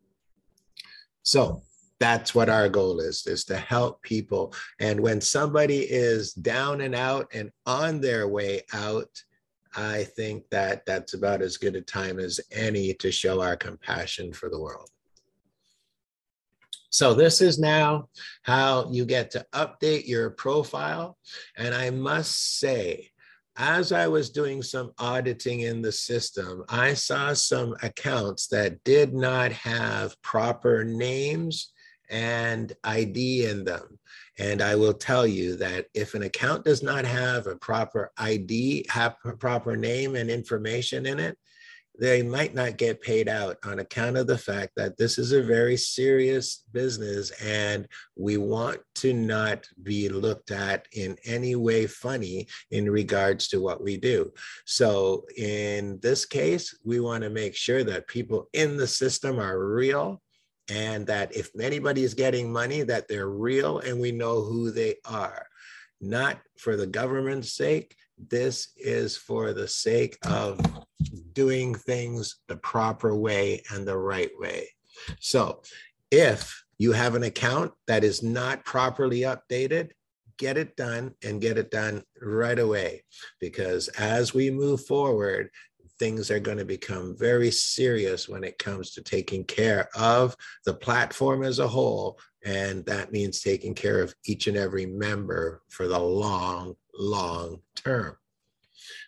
[1.22, 1.62] So
[2.00, 4.52] that's what our goal is, is to help people.
[4.80, 9.22] And when somebody is down and out and on their way out,
[9.76, 14.32] I think that that's about as good a time as any to show our compassion
[14.32, 14.90] for the world.
[16.90, 18.08] So this is now
[18.42, 21.16] how you get to update your profile.
[21.56, 23.11] And I must say,
[23.56, 29.12] as I was doing some auditing in the system, I saw some accounts that did
[29.12, 31.72] not have proper names
[32.08, 33.98] and ID in them.
[34.38, 38.86] And I will tell you that if an account does not have a proper ID,
[38.88, 41.36] have a proper name and information in it,
[41.98, 45.42] they might not get paid out on account of the fact that this is a
[45.42, 47.86] very serious business and
[48.16, 53.82] we want to not be looked at in any way funny in regards to what
[53.82, 54.32] we do.
[54.64, 59.66] So in this case, we want to make sure that people in the system are
[59.66, 60.22] real
[60.70, 64.96] and that if anybody is getting money that they're real and we know who they
[65.04, 65.46] are
[66.02, 67.96] not for the government's sake
[68.28, 70.60] this is for the sake of
[71.32, 74.68] doing things the proper way and the right way.
[75.20, 75.62] So
[76.10, 79.90] if you have an account that is not properly updated,
[80.36, 83.04] get it done and get it done right away.
[83.40, 85.50] Because as we move forward,
[85.98, 90.74] things are going to become very serious when it comes to taking care of the
[90.74, 92.18] platform as a whole.
[92.44, 98.16] And that means taking care of each and every member for the long, long term.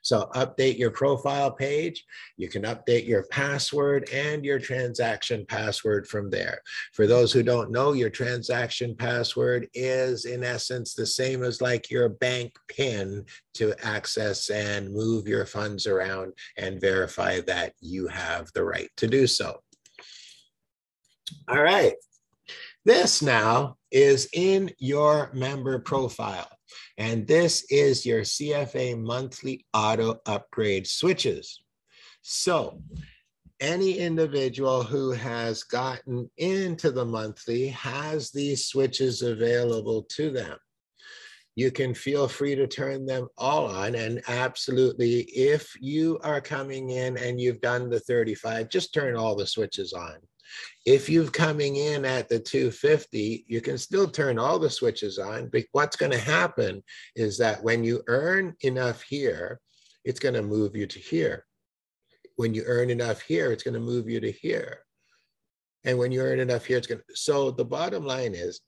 [0.03, 2.05] So update your profile page.
[2.37, 6.61] You can update your password and your transaction password from there.
[6.93, 11.91] For those who don't know, your transaction password is in essence the same as like
[11.91, 13.25] your bank PIN
[13.55, 19.07] to access and move your funds around and verify that you have the right to
[19.07, 19.59] do so.
[21.49, 21.95] All right.
[22.85, 26.54] This now is in your member profile.
[26.99, 31.61] And this is your CFA monthly auto upgrade switches.
[32.23, 32.81] So
[33.61, 40.59] any individual who has gotten into the monthly has these switches available to them.
[41.57, 43.95] You can feel free to turn them all on.
[43.95, 49.37] And absolutely, if you are coming in and you've done the 35, just turn all
[49.37, 50.17] the switches on.
[50.87, 55.49] If you're coming in at the 250, you can still turn all the switches on.
[55.49, 56.83] But what's going to happen
[57.17, 59.61] is that when you earn enough here,
[60.05, 61.47] it's going to move you to here.
[62.37, 64.81] When you earn enough here, it's going to move you to here.
[65.85, 67.17] And when you earn enough here, it's going to.
[67.17, 68.61] So the bottom line is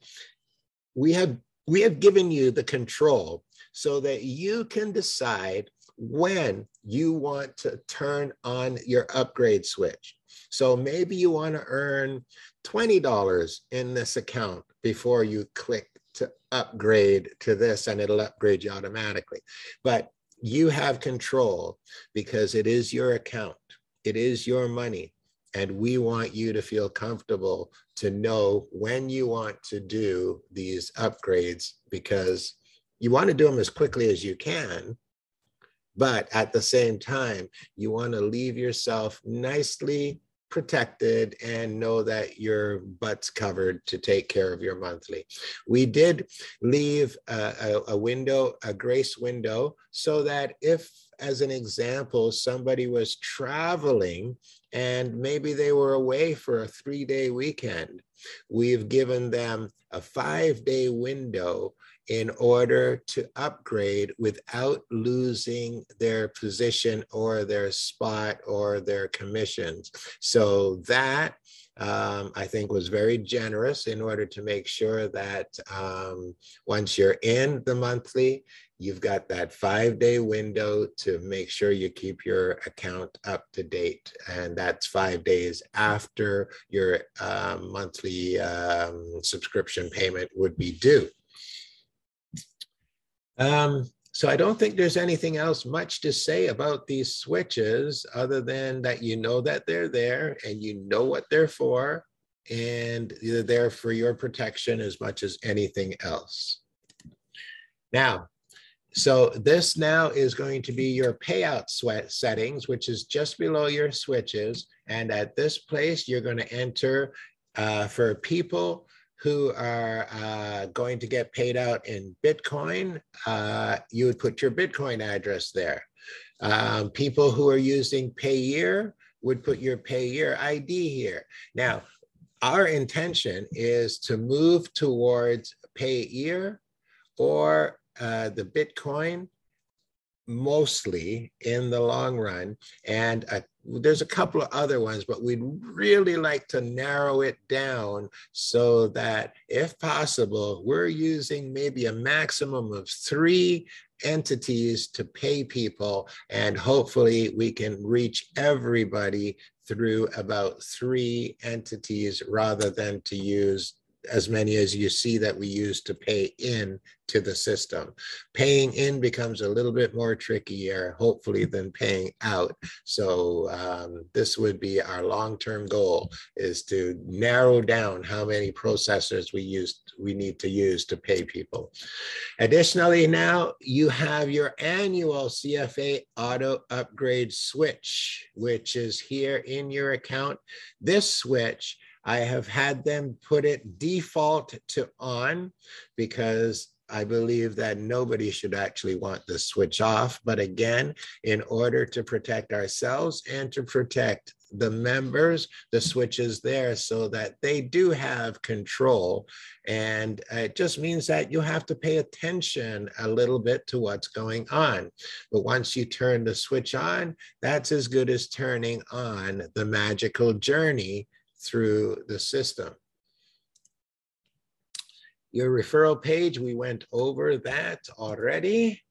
[0.94, 5.68] we have we have given you the control so that you can decide
[5.98, 10.16] when you want to turn on your upgrade switch.
[10.50, 12.24] So maybe you want to earn
[12.64, 18.70] $20 in this account before you click to upgrade to this and it'll upgrade you
[18.70, 19.40] automatically.
[19.84, 21.78] But you have control
[22.14, 23.56] because it is your account,
[24.04, 25.12] it is your money.
[25.54, 30.92] And we want you to feel comfortable to know when you want to do these
[30.98, 32.54] upgrades because
[33.00, 34.98] you want to do them as quickly as you can
[35.96, 42.38] but at the same time, you want to leave yourself nicely protected and know that
[42.38, 45.26] your butt's covered to take care of your monthly.
[45.66, 46.28] We did
[46.62, 50.88] leave a, a, a, window, a grace window, so that if,
[51.18, 54.36] as an example, somebody was traveling
[54.72, 58.00] and maybe they were away for a three day weekend,
[58.50, 61.74] we've given them a five day window
[62.08, 69.90] in order to upgrade without losing their position or their spot or their commissions.
[70.20, 71.34] So that
[71.78, 76.34] um, I think was very generous in order to make sure that um,
[76.66, 78.44] once you're in the monthly,
[78.78, 83.62] you've got that five day window to make sure you keep your account up to
[83.62, 84.12] date.
[84.30, 91.08] And that's five days after your uh, monthly um, subscription payment would be due.
[93.38, 98.40] Um, so I don't think there's anything else much to say about these switches other
[98.40, 102.02] than that you know that they're there and you know what they're for
[102.50, 106.60] and they're there for your protection as much as anything else.
[107.92, 108.28] Now,
[108.94, 113.66] so this now is going to be your payout sweat settings, which is just below
[113.66, 114.66] your switches.
[114.88, 117.12] And at this place, you're going to enter
[117.56, 118.88] uh, for people
[119.22, 124.50] who are uh, going to get paid out in Bitcoin, uh, you would put your
[124.50, 125.82] Bitcoin address there.
[126.40, 128.92] Um, people who are using Payeer
[129.22, 131.24] would put your Payeer ID here.
[131.54, 131.82] Now,
[132.42, 136.58] our intention is to move towards Payeer
[137.18, 139.28] or uh, the Bitcoin
[140.26, 142.56] mostly in the long run.
[142.86, 147.36] And a there's a couple of other ones, but we'd really like to narrow it
[147.48, 153.66] down so that if possible, we're using maybe a maximum of three
[154.04, 162.70] entities to pay people, and hopefully we can reach everybody through about three entities rather
[162.70, 163.74] than to use
[164.10, 166.78] as many as you see that we use to pay in
[167.08, 167.94] to the system.
[168.34, 172.56] Paying in becomes a little bit more trickier, hopefully, than paying out.
[172.84, 179.32] So um, this would be our long-term goal is to narrow down how many processors
[179.32, 181.72] we use we need to use to pay people.
[182.38, 189.92] Additionally, now you have your annual CFA auto upgrade switch, which is here in your
[189.92, 190.38] account.
[190.80, 195.52] This switch I have had them put it default to on
[195.96, 200.20] because I believe that nobody should actually want the switch off.
[200.24, 200.94] But again,
[201.24, 207.08] in order to protect ourselves and to protect the members, the switch is there so
[207.08, 209.26] that they do have control.
[209.66, 214.06] And it just means that you have to pay attention a little bit to what's
[214.06, 214.92] going on.
[215.32, 220.32] But once you turn the switch on, that's as good as turning on the magical
[220.32, 221.08] journey
[221.46, 222.74] through the system.
[225.32, 228.82] Your referral page, we went over that already.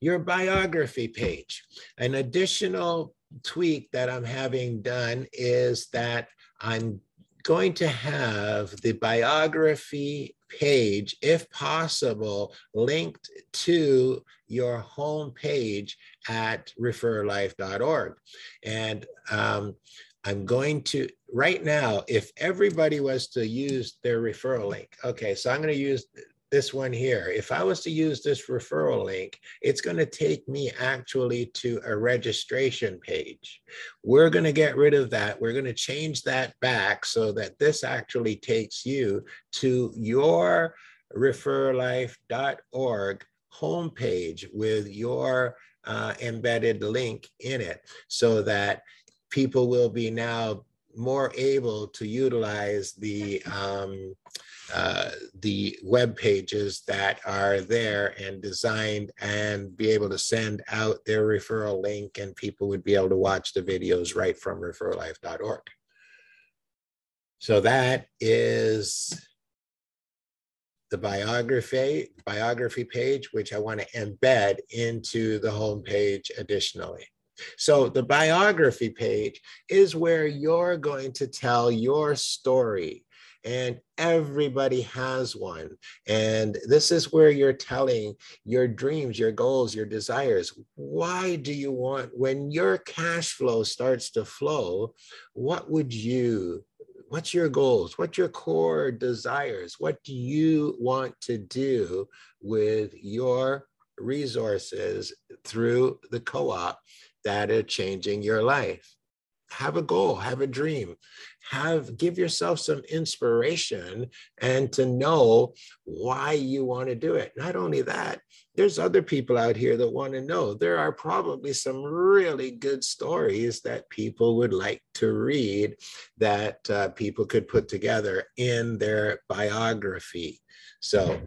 [0.00, 1.64] Your biography page.
[1.98, 6.28] An additional tweak that I'm having done is that
[6.60, 7.00] I'm
[7.42, 15.96] going to have the biography page, if possible, linked to your home page
[16.28, 18.14] at referlife.org.
[18.64, 19.74] And um,
[20.24, 25.50] I'm going to, right now, if everybody was to use their referral link, okay, so
[25.50, 26.06] I'm going to use
[26.50, 27.32] this one here.
[27.34, 31.80] If I was to use this referral link, it's going to take me actually to
[31.84, 33.60] a registration page.
[34.04, 35.40] We're going to get rid of that.
[35.40, 40.76] We're going to change that back so that this actually takes you to your
[41.16, 45.56] referlife.org homepage with your
[45.86, 48.82] uh, embedded link in it so that
[49.34, 50.64] people will be now
[50.96, 54.14] more able to utilize the um,
[54.72, 55.10] uh,
[55.40, 61.26] the web pages that are there and designed and be able to send out their
[61.26, 65.60] referral link and people would be able to watch the videos right from referlife.org.
[67.40, 69.26] So that is
[70.90, 77.08] the biography biography page, which I want to embed into the homepage additionally.
[77.56, 83.04] So the biography page is where you're going to tell your story
[83.44, 85.76] and everybody has one.
[86.06, 88.14] And this is where you're telling
[88.44, 90.58] your dreams, your goals, your desires.
[90.76, 94.94] Why do you want, when your cash flow starts to flow,
[95.34, 96.64] what would you,
[97.08, 97.98] what's your goals?
[97.98, 99.76] What's your core desires?
[99.78, 102.08] What do you want to do
[102.40, 103.66] with your
[103.98, 105.14] resources
[105.44, 106.80] through the co op
[107.24, 108.94] that are changing your life.
[109.50, 110.96] Have a goal, have a dream,
[111.50, 114.10] have give yourself some inspiration
[114.40, 115.54] and to know
[115.84, 117.32] why you want to do it.
[117.36, 118.20] Not only that,
[118.56, 120.54] there's other people out here that want to know.
[120.54, 125.76] There are probably some really good stories that people would like to read
[126.18, 130.40] that uh, people could put together in their biography.
[130.80, 131.20] So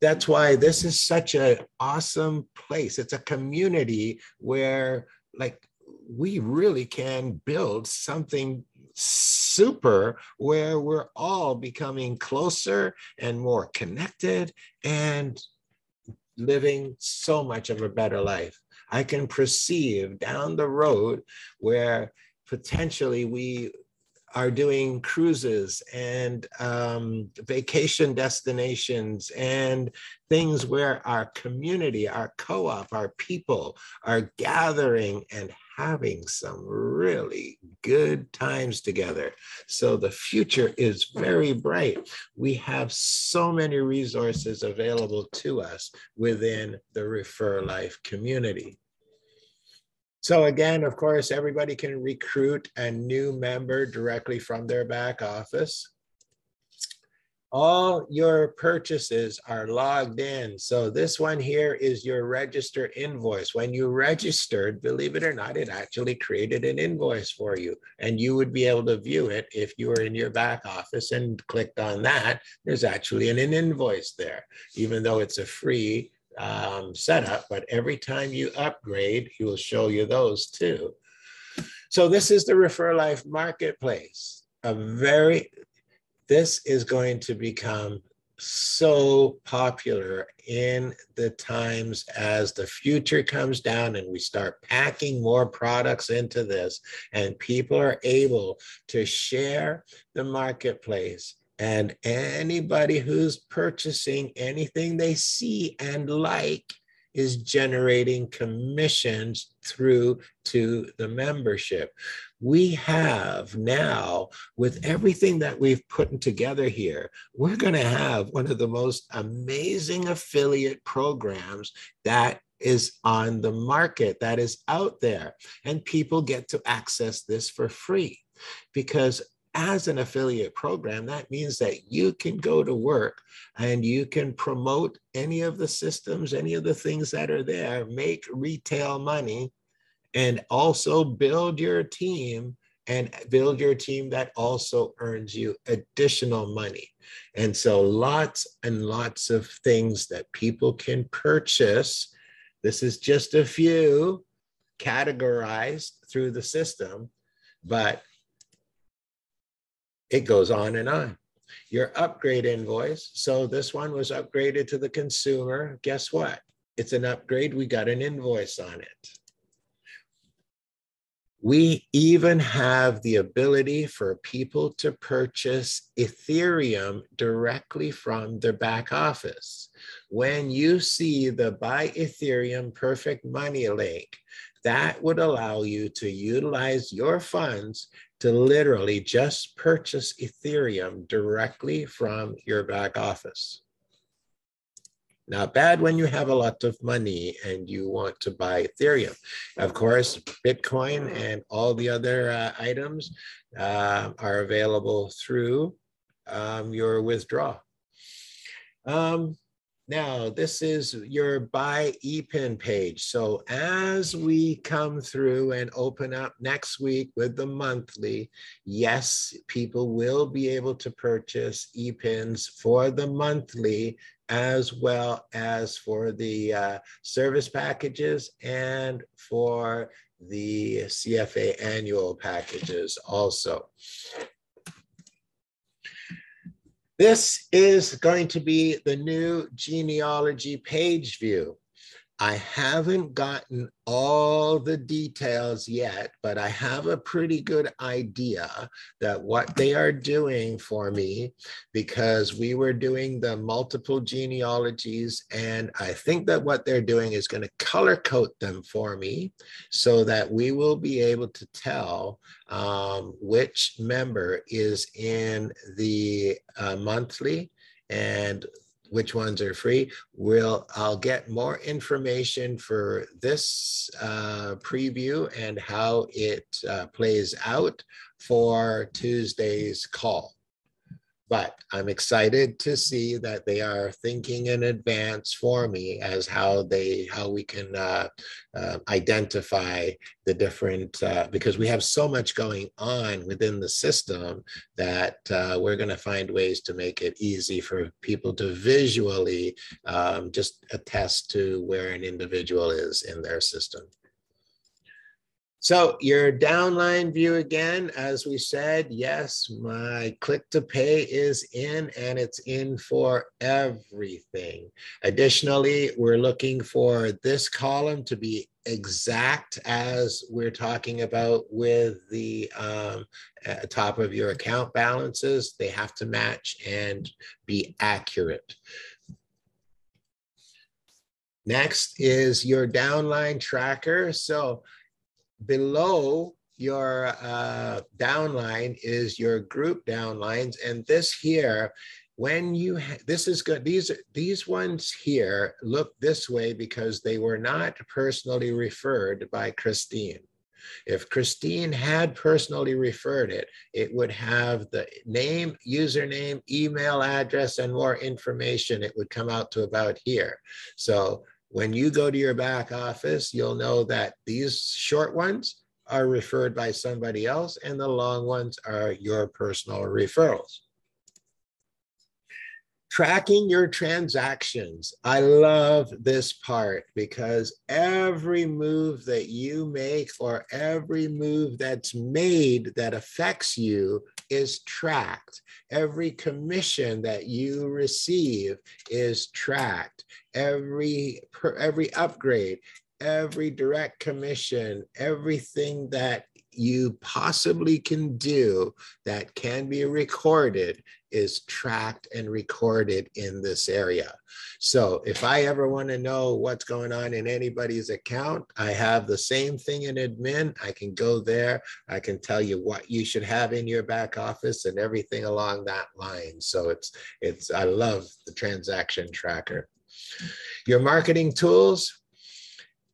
[0.00, 2.98] that's why this is such an awesome place.
[2.98, 5.06] It's a community where
[5.38, 5.58] like
[6.08, 8.64] we really can build something
[8.94, 14.52] super where we're all becoming closer and more connected
[14.84, 15.40] and
[16.36, 18.58] living so much of a better life.
[18.90, 21.22] I can perceive down the road
[21.58, 22.12] where
[22.46, 23.72] potentially we
[24.34, 29.90] are doing cruises and um, vacation destinations and
[30.28, 37.58] things where our community, our co op, our people are gathering and having some really
[37.82, 39.32] good times together.
[39.66, 42.08] So the future is very bright.
[42.36, 48.78] We have so many resources available to us within the Refer Life community.
[50.24, 55.86] So again, of course, everybody can recruit a new member directly from their back office.
[57.52, 60.58] All your purchases are logged in.
[60.58, 63.54] So this one here is your register invoice.
[63.54, 67.76] When you registered, believe it or not, it actually created an invoice for you.
[67.98, 71.12] And you would be able to view it if you were in your back office
[71.12, 72.40] and clicked on that.
[72.64, 78.32] There's actually an, invoice there, even though it's a free um, setup, but every time
[78.32, 80.94] you upgrade, he will show you those too.
[81.90, 84.42] So this is the Refer Life Marketplace.
[84.64, 85.50] A very,
[86.28, 88.02] this is going to become
[88.38, 95.46] so popular in the times as the future comes down and we start packing more
[95.46, 96.80] products into this
[97.12, 98.58] and people are able
[98.88, 106.64] to share the marketplace and anybody who's purchasing anything they see and like
[107.14, 111.92] is generating commissions through to the membership.
[112.40, 118.50] We have now, with everything that we've put together here, we're going to have one
[118.50, 121.72] of the most amazing affiliate programs
[122.04, 125.34] that is on the market, that is out there.
[125.64, 128.18] And people get to access this for free
[128.72, 129.22] because
[129.54, 133.20] as an affiliate program, that means that you can go to work
[133.58, 137.86] and you can promote any of the systems, any of the things that are there,
[137.86, 139.52] make retail money,
[140.14, 146.88] and also build your team and build your team that also earns you additional money.
[147.34, 152.14] And so, lots and lots of things that people can purchase.
[152.62, 154.24] This is just a few
[154.78, 157.10] categorized through the system,
[157.64, 158.02] but
[160.14, 161.18] it goes on and on.
[161.70, 163.10] Your upgrade invoice.
[163.14, 165.80] So this one was upgraded to the consumer.
[165.82, 166.40] Guess what?
[166.76, 167.52] It's an upgrade.
[167.52, 169.08] We got an invoice on it.
[171.42, 179.68] We even have the ability for people to purchase Ethereum directly from their back office.
[180.10, 184.16] When you see the Buy Ethereum Perfect Money link,
[184.62, 187.88] that would allow you to utilize your funds
[188.24, 193.60] to literally just purchase Ethereum directly from your back office.
[195.28, 199.14] Not bad when you have a lot of money and you want to buy Ethereum.
[199.58, 203.14] Of course, Bitcoin and all the other uh, items
[203.58, 205.74] uh, are available through
[206.26, 207.60] um, your withdrawal.
[208.86, 209.36] Um,
[209.86, 213.04] now, this is your buy EPIN page.
[213.04, 218.30] So as we come through and open up next week with the monthly,
[218.64, 223.98] yes, people will be able to purchase EPINs for the monthly
[224.30, 229.90] as well as for the uh, service packages and for
[230.28, 233.68] the CFA annual packages also.
[236.96, 241.58] This is going to be the new genealogy page view.
[242.20, 249.20] I haven't gotten all the details yet, but I have a pretty good idea that
[249.20, 251.32] what they are doing for me,
[251.72, 257.26] because we were doing the multiple genealogies, and I think that what they're doing is
[257.26, 259.32] going to color code them for me
[259.70, 266.76] so that we will be able to tell um, which member is in the uh,
[266.76, 267.50] monthly
[267.90, 268.46] and
[268.94, 269.90] which ones are free.
[270.14, 277.82] We'll I'll get more information for this uh, preview and how it uh, plays out
[278.20, 280.33] for Tuesday's call.
[281.28, 286.64] But I'm excited to see that they are thinking in advance for me as how
[286.64, 288.08] they how we can uh,
[288.54, 289.90] uh, identify
[290.26, 294.44] the different uh, because we have so much going on within the system
[294.76, 299.56] that uh, we're going to find ways to make it easy for people to visually
[299.86, 303.82] um, just attest to where an individual is in their system.
[305.64, 311.90] So your downline view again, as we said, yes, my click to pay is in
[311.96, 314.70] and it's in for everything.
[315.04, 322.52] Additionally, we're looking for this column to be exact as we're talking about with the
[322.58, 323.06] um,
[323.70, 325.54] top of your account balances.
[325.58, 327.10] They have to match and
[327.46, 328.54] be accurate.
[331.46, 334.12] Next is your downline tracker.
[334.12, 334.62] So
[335.46, 340.56] below your uh, downline is your group downlines.
[340.64, 341.72] And this here,
[342.16, 347.38] when you, this is good, these, these ones here look this way because they were
[347.38, 350.20] not personally referred by Christine.
[350.86, 357.72] If Christine had personally referred it, it would have the name, username, email address, and
[357.72, 358.82] more information.
[358.82, 360.38] It would come out to about here.
[360.76, 361.24] So
[361.54, 366.52] when you go to your back office, you'll know that these short ones are referred
[366.52, 370.58] by somebody else and the long ones are your personal referrals.
[372.90, 374.94] Tracking your transactions.
[375.04, 382.72] I love this part because every move that you make or every move that's made
[382.74, 385.40] that affects you is tracked.
[385.70, 388.56] Every commission that you receive
[388.90, 390.04] is tracked.
[390.34, 391.20] Every
[391.58, 392.58] every upgrade,
[393.00, 396.24] every direct commission, everything that
[396.56, 398.72] you possibly can do
[399.04, 404.12] that can be recorded is tracked and recorded in this area.
[404.58, 409.06] So if I ever want to know what's going on in anybody's account, I have
[409.06, 410.56] the same thing in admin.
[410.62, 411.62] I can go there.
[411.88, 415.66] I can tell you what you should have in your back office and everything along
[415.66, 416.40] that line.
[416.40, 419.68] So it's it's I love the transaction tracker.
[420.66, 421.92] Your marketing tools,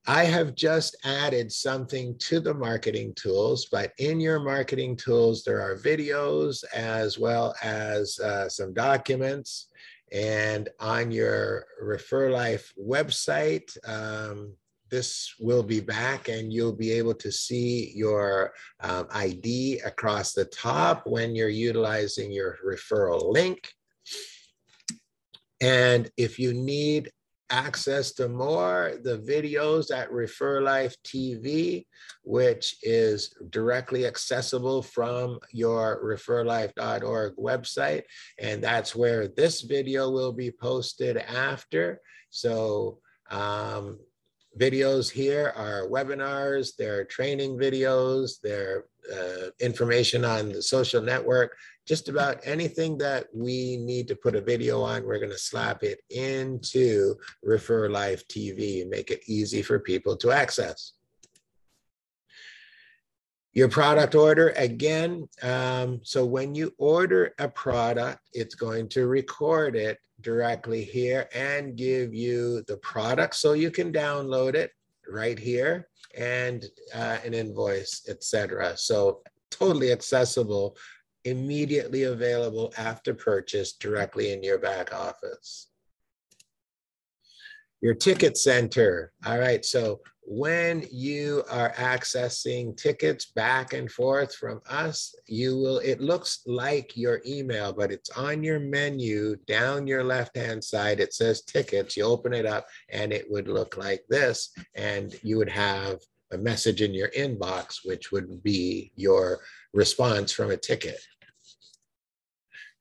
[0.06, 5.60] I have just added something to the marketing tools, but in your marketing tools, there
[5.60, 9.68] are videos as well as uh, some documents.
[10.10, 14.54] And on your Refer Life website, um,
[14.90, 20.46] this will be back and you'll be able to see your um, ID across the
[20.46, 23.72] top when you're utilizing your referral link.
[25.60, 27.10] And if you need
[27.50, 31.84] access to more the videos at refer life tv
[32.22, 38.02] which is directly accessible from your referlife.org website.
[38.38, 42.00] And that's where this video will be posted after.
[42.30, 42.98] So
[43.30, 43.98] um,
[44.58, 51.56] videos here are webinars they're training videos they're uh, information on the social network
[51.86, 55.82] just about anything that we need to put a video on, we're going to slap
[55.82, 60.92] it into Refer Life TV and make it easy for people to access.
[63.52, 69.74] Your product order, again, um, so when you order a product, it's going to record
[69.74, 74.70] it directly here and give you the product so you can download it
[75.08, 76.64] right here and
[76.94, 78.76] uh, an invoice, etc.
[78.76, 80.76] So totally accessible
[81.24, 85.68] immediately available after purchase directly in your back office.
[87.80, 89.12] Your ticket center.
[89.24, 89.64] All right.
[89.64, 96.42] So when you are accessing tickets back and forth from us, you will, it looks
[96.46, 101.00] like your email, but it's on your menu down your left hand side.
[101.00, 101.96] It says tickets.
[101.96, 104.52] You open it up and it would look like this.
[104.74, 105.98] And you would have
[106.32, 109.40] a message in your inbox, which would be your
[109.72, 111.00] response from a ticket.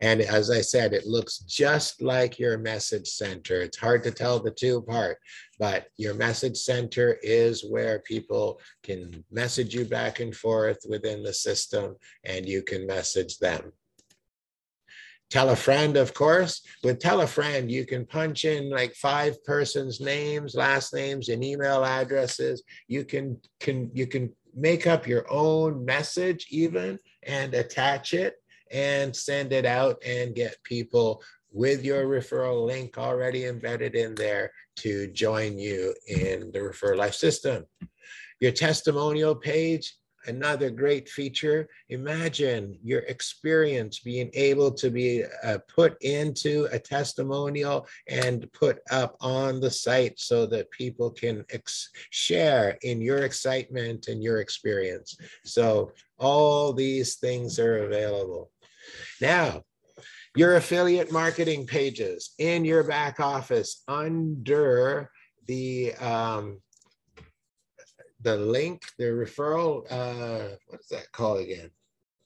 [0.02, 3.62] And as I said, it looks just like your message center.
[3.62, 5.18] It's hard to tell the two apart,
[5.60, 11.34] but your message center is where people can message you back and forth within the
[11.34, 13.74] system and you can message them.
[15.30, 16.62] Tell a friend, of course.
[16.84, 21.44] With Tell a friend, you can punch in like five persons' names, last names, and
[21.44, 22.64] email addresses.
[22.88, 28.36] You can, can you can make up your own message even and attach it
[28.72, 31.22] and send it out and get people
[31.52, 37.16] with your referral link already embedded in there to join you in the Refer Life
[37.16, 37.66] system.
[38.40, 39.96] Your testimonial page,
[40.26, 41.68] another great feature.
[41.90, 49.16] Imagine your experience being able to be uh, put into a testimonial and put up
[49.22, 51.46] on the site so that people can
[52.10, 55.18] share in your excitement and your experience.
[55.46, 58.52] So all these things are available.
[59.22, 59.64] Now,
[60.36, 65.10] your affiliate marketing pages in your back office under
[65.48, 66.62] the um,
[68.22, 71.72] the link, the referral, uh, what is that called again?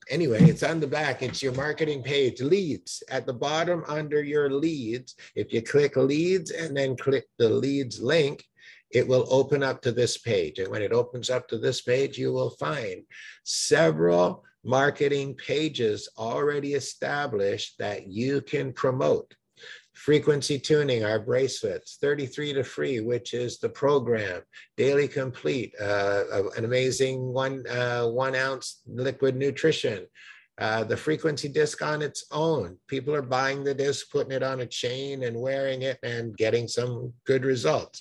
[0.10, 1.22] Anyway, it's on the back.
[1.22, 3.04] It's your marketing page, leads.
[3.10, 8.02] At the bottom under your leads, if you click leads and then click the leads
[8.02, 8.44] link,
[8.92, 10.60] it will open up to this page.
[10.60, 13.04] And when it opens up to this page, you will find
[13.44, 19.34] several marketing pages already established that you can promote.
[19.94, 24.42] Frequency tuning, our bracelets, 33 to free, which is the program.
[24.76, 26.24] Daily complete, uh,
[26.58, 30.08] an amazing one, uh, one ounce liquid nutrition.
[30.60, 32.78] Uh, the frequency disc on its own.
[32.88, 36.68] People are buying the disc, putting it on a chain and wearing it and getting
[36.68, 38.00] some good results.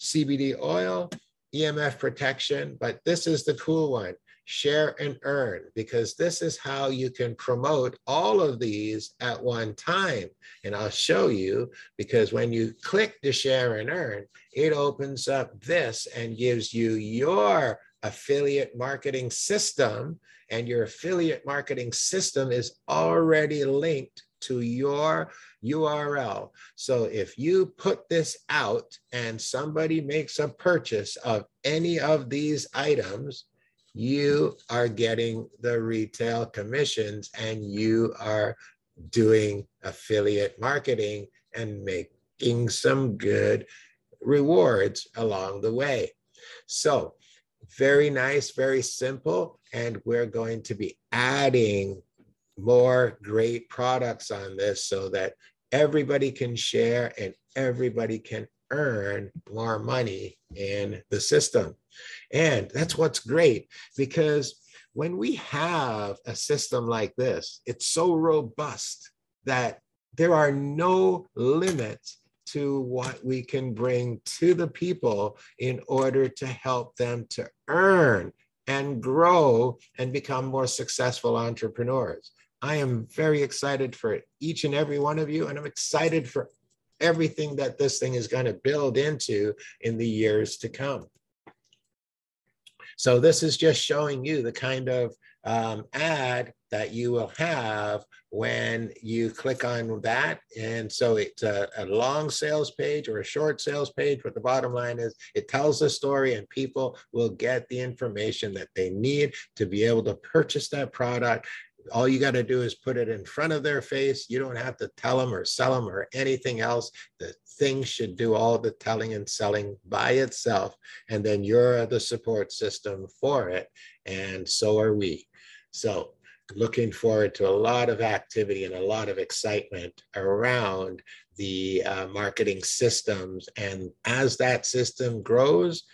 [0.00, 1.10] CBD oil,
[1.54, 4.14] EMF protection, but this is the cool one
[4.44, 9.74] share and earn, because this is how you can promote all of these at one
[9.74, 10.28] time.
[10.64, 15.60] And I'll show you because when you click the share and earn, it opens up
[15.60, 20.18] this and gives you your affiliate marketing system.
[20.50, 25.30] And your affiliate marketing system is already linked to your
[25.64, 26.50] URL.
[26.74, 32.66] So if you put this out and somebody makes a purchase of any of these
[32.74, 33.44] items,
[33.94, 38.56] you are getting the retail commissions and you are
[39.10, 43.66] doing affiliate marketing and making some good
[44.20, 46.10] rewards along the way.
[46.66, 47.14] So,
[47.78, 49.60] very nice, very simple.
[49.72, 52.02] And we're going to be adding
[52.58, 55.34] more great products on this so that
[55.70, 61.74] everybody can share and everybody can earn more money in the system.
[62.32, 64.60] And that's what's great because
[64.94, 69.10] when we have a system like this, it's so robust
[69.44, 69.80] that
[70.16, 76.46] there are no limits to what we can bring to the people in order to
[76.46, 78.32] help them to earn
[78.66, 82.32] and grow and become more successful entrepreneurs.
[82.60, 86.48] I am very excited for each and every one of you, and I'm excited for
[87.00, 91.06] everything that this thing is going to build into in the years to come.
[92.96, 95.14] So this is just showing you the kind of
[95.44, 100.40] um, ad that you will have when you click on that.
[100.58, 104.40] And so it's a, a, long sales page or a short sales page, but the
[104.40, 108.88] bottom line is it tells the story and people will get the information that they
[108.88, 111.46] need to be able to purchase that product
[111.90, 114.26] all you got to do is put it in front of their face.
[114.28, 116.90] You don't have to tell them or sell them or anything else.
[117.18, 120.76] The thing should do all the telling and selling by itself.
[121.10, 123.68] And then you're the support system for it.
[124.06, 125.26] And so are we.
[125.70, 126.12] So,
[126.54, 131.02] looking forward to a lot of activity and a lot of excitement around
[131.36, 133.48] the uh, marketing systems.
[133.56, 135.84] And as that system grows,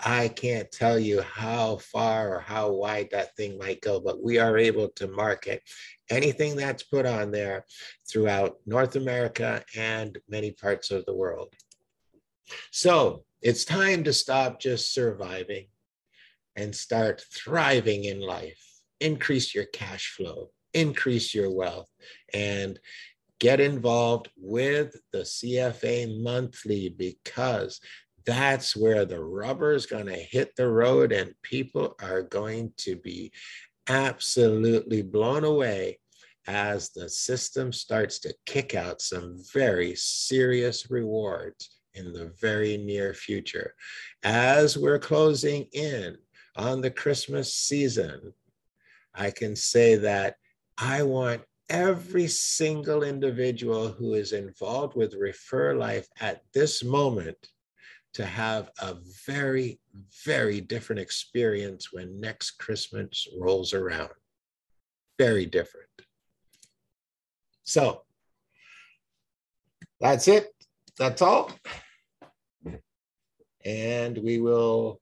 [0.00, 4.38] I can't tell you how far or how wide that thing might go, but we
[4.38, 5.62] are able to market
[6.08, 7.64] anything that's put on there
[8.08, 11.52] throughout North America and many parts of the world.
[12.70, 15.66] So it's time to stop just surviving
[16.56, 18.62] and start thriving in life.
[19.00, 21.88] Increase your cash flow, increase your wealth,
[22.32, 22.78] and
[23.38, 27.80] get involved with the CFA monthly because
[28.28, 32.94] that's where the rubber is going to hit the road and people are going to
[32.94, 33.32] be
[33.88, 35.98] absolutely blown away
[36.46, 43.14] as the system starts to kick out some very serious rewards in the very near
[43.14, 43.74] future.
[44.22, 46.18] As we're closing in
[46.54, 48.34] on the Christmas season,
[49.14, 50.36] I can say that
[50.76, 57.38] I want every single individual who is involved with Refer Life at this moment
[58.18, 58.96] to have a
[59.28, 59.78] very,
[60.24, 64.10] very different experience when next Christmas rolls around.
[65.20, 65.86] Very different.
[67.62, 68.02] So
[70.00, 70.48] that's it.
[70.98, 71.52] That's all.
[73.64, 75.00] And we will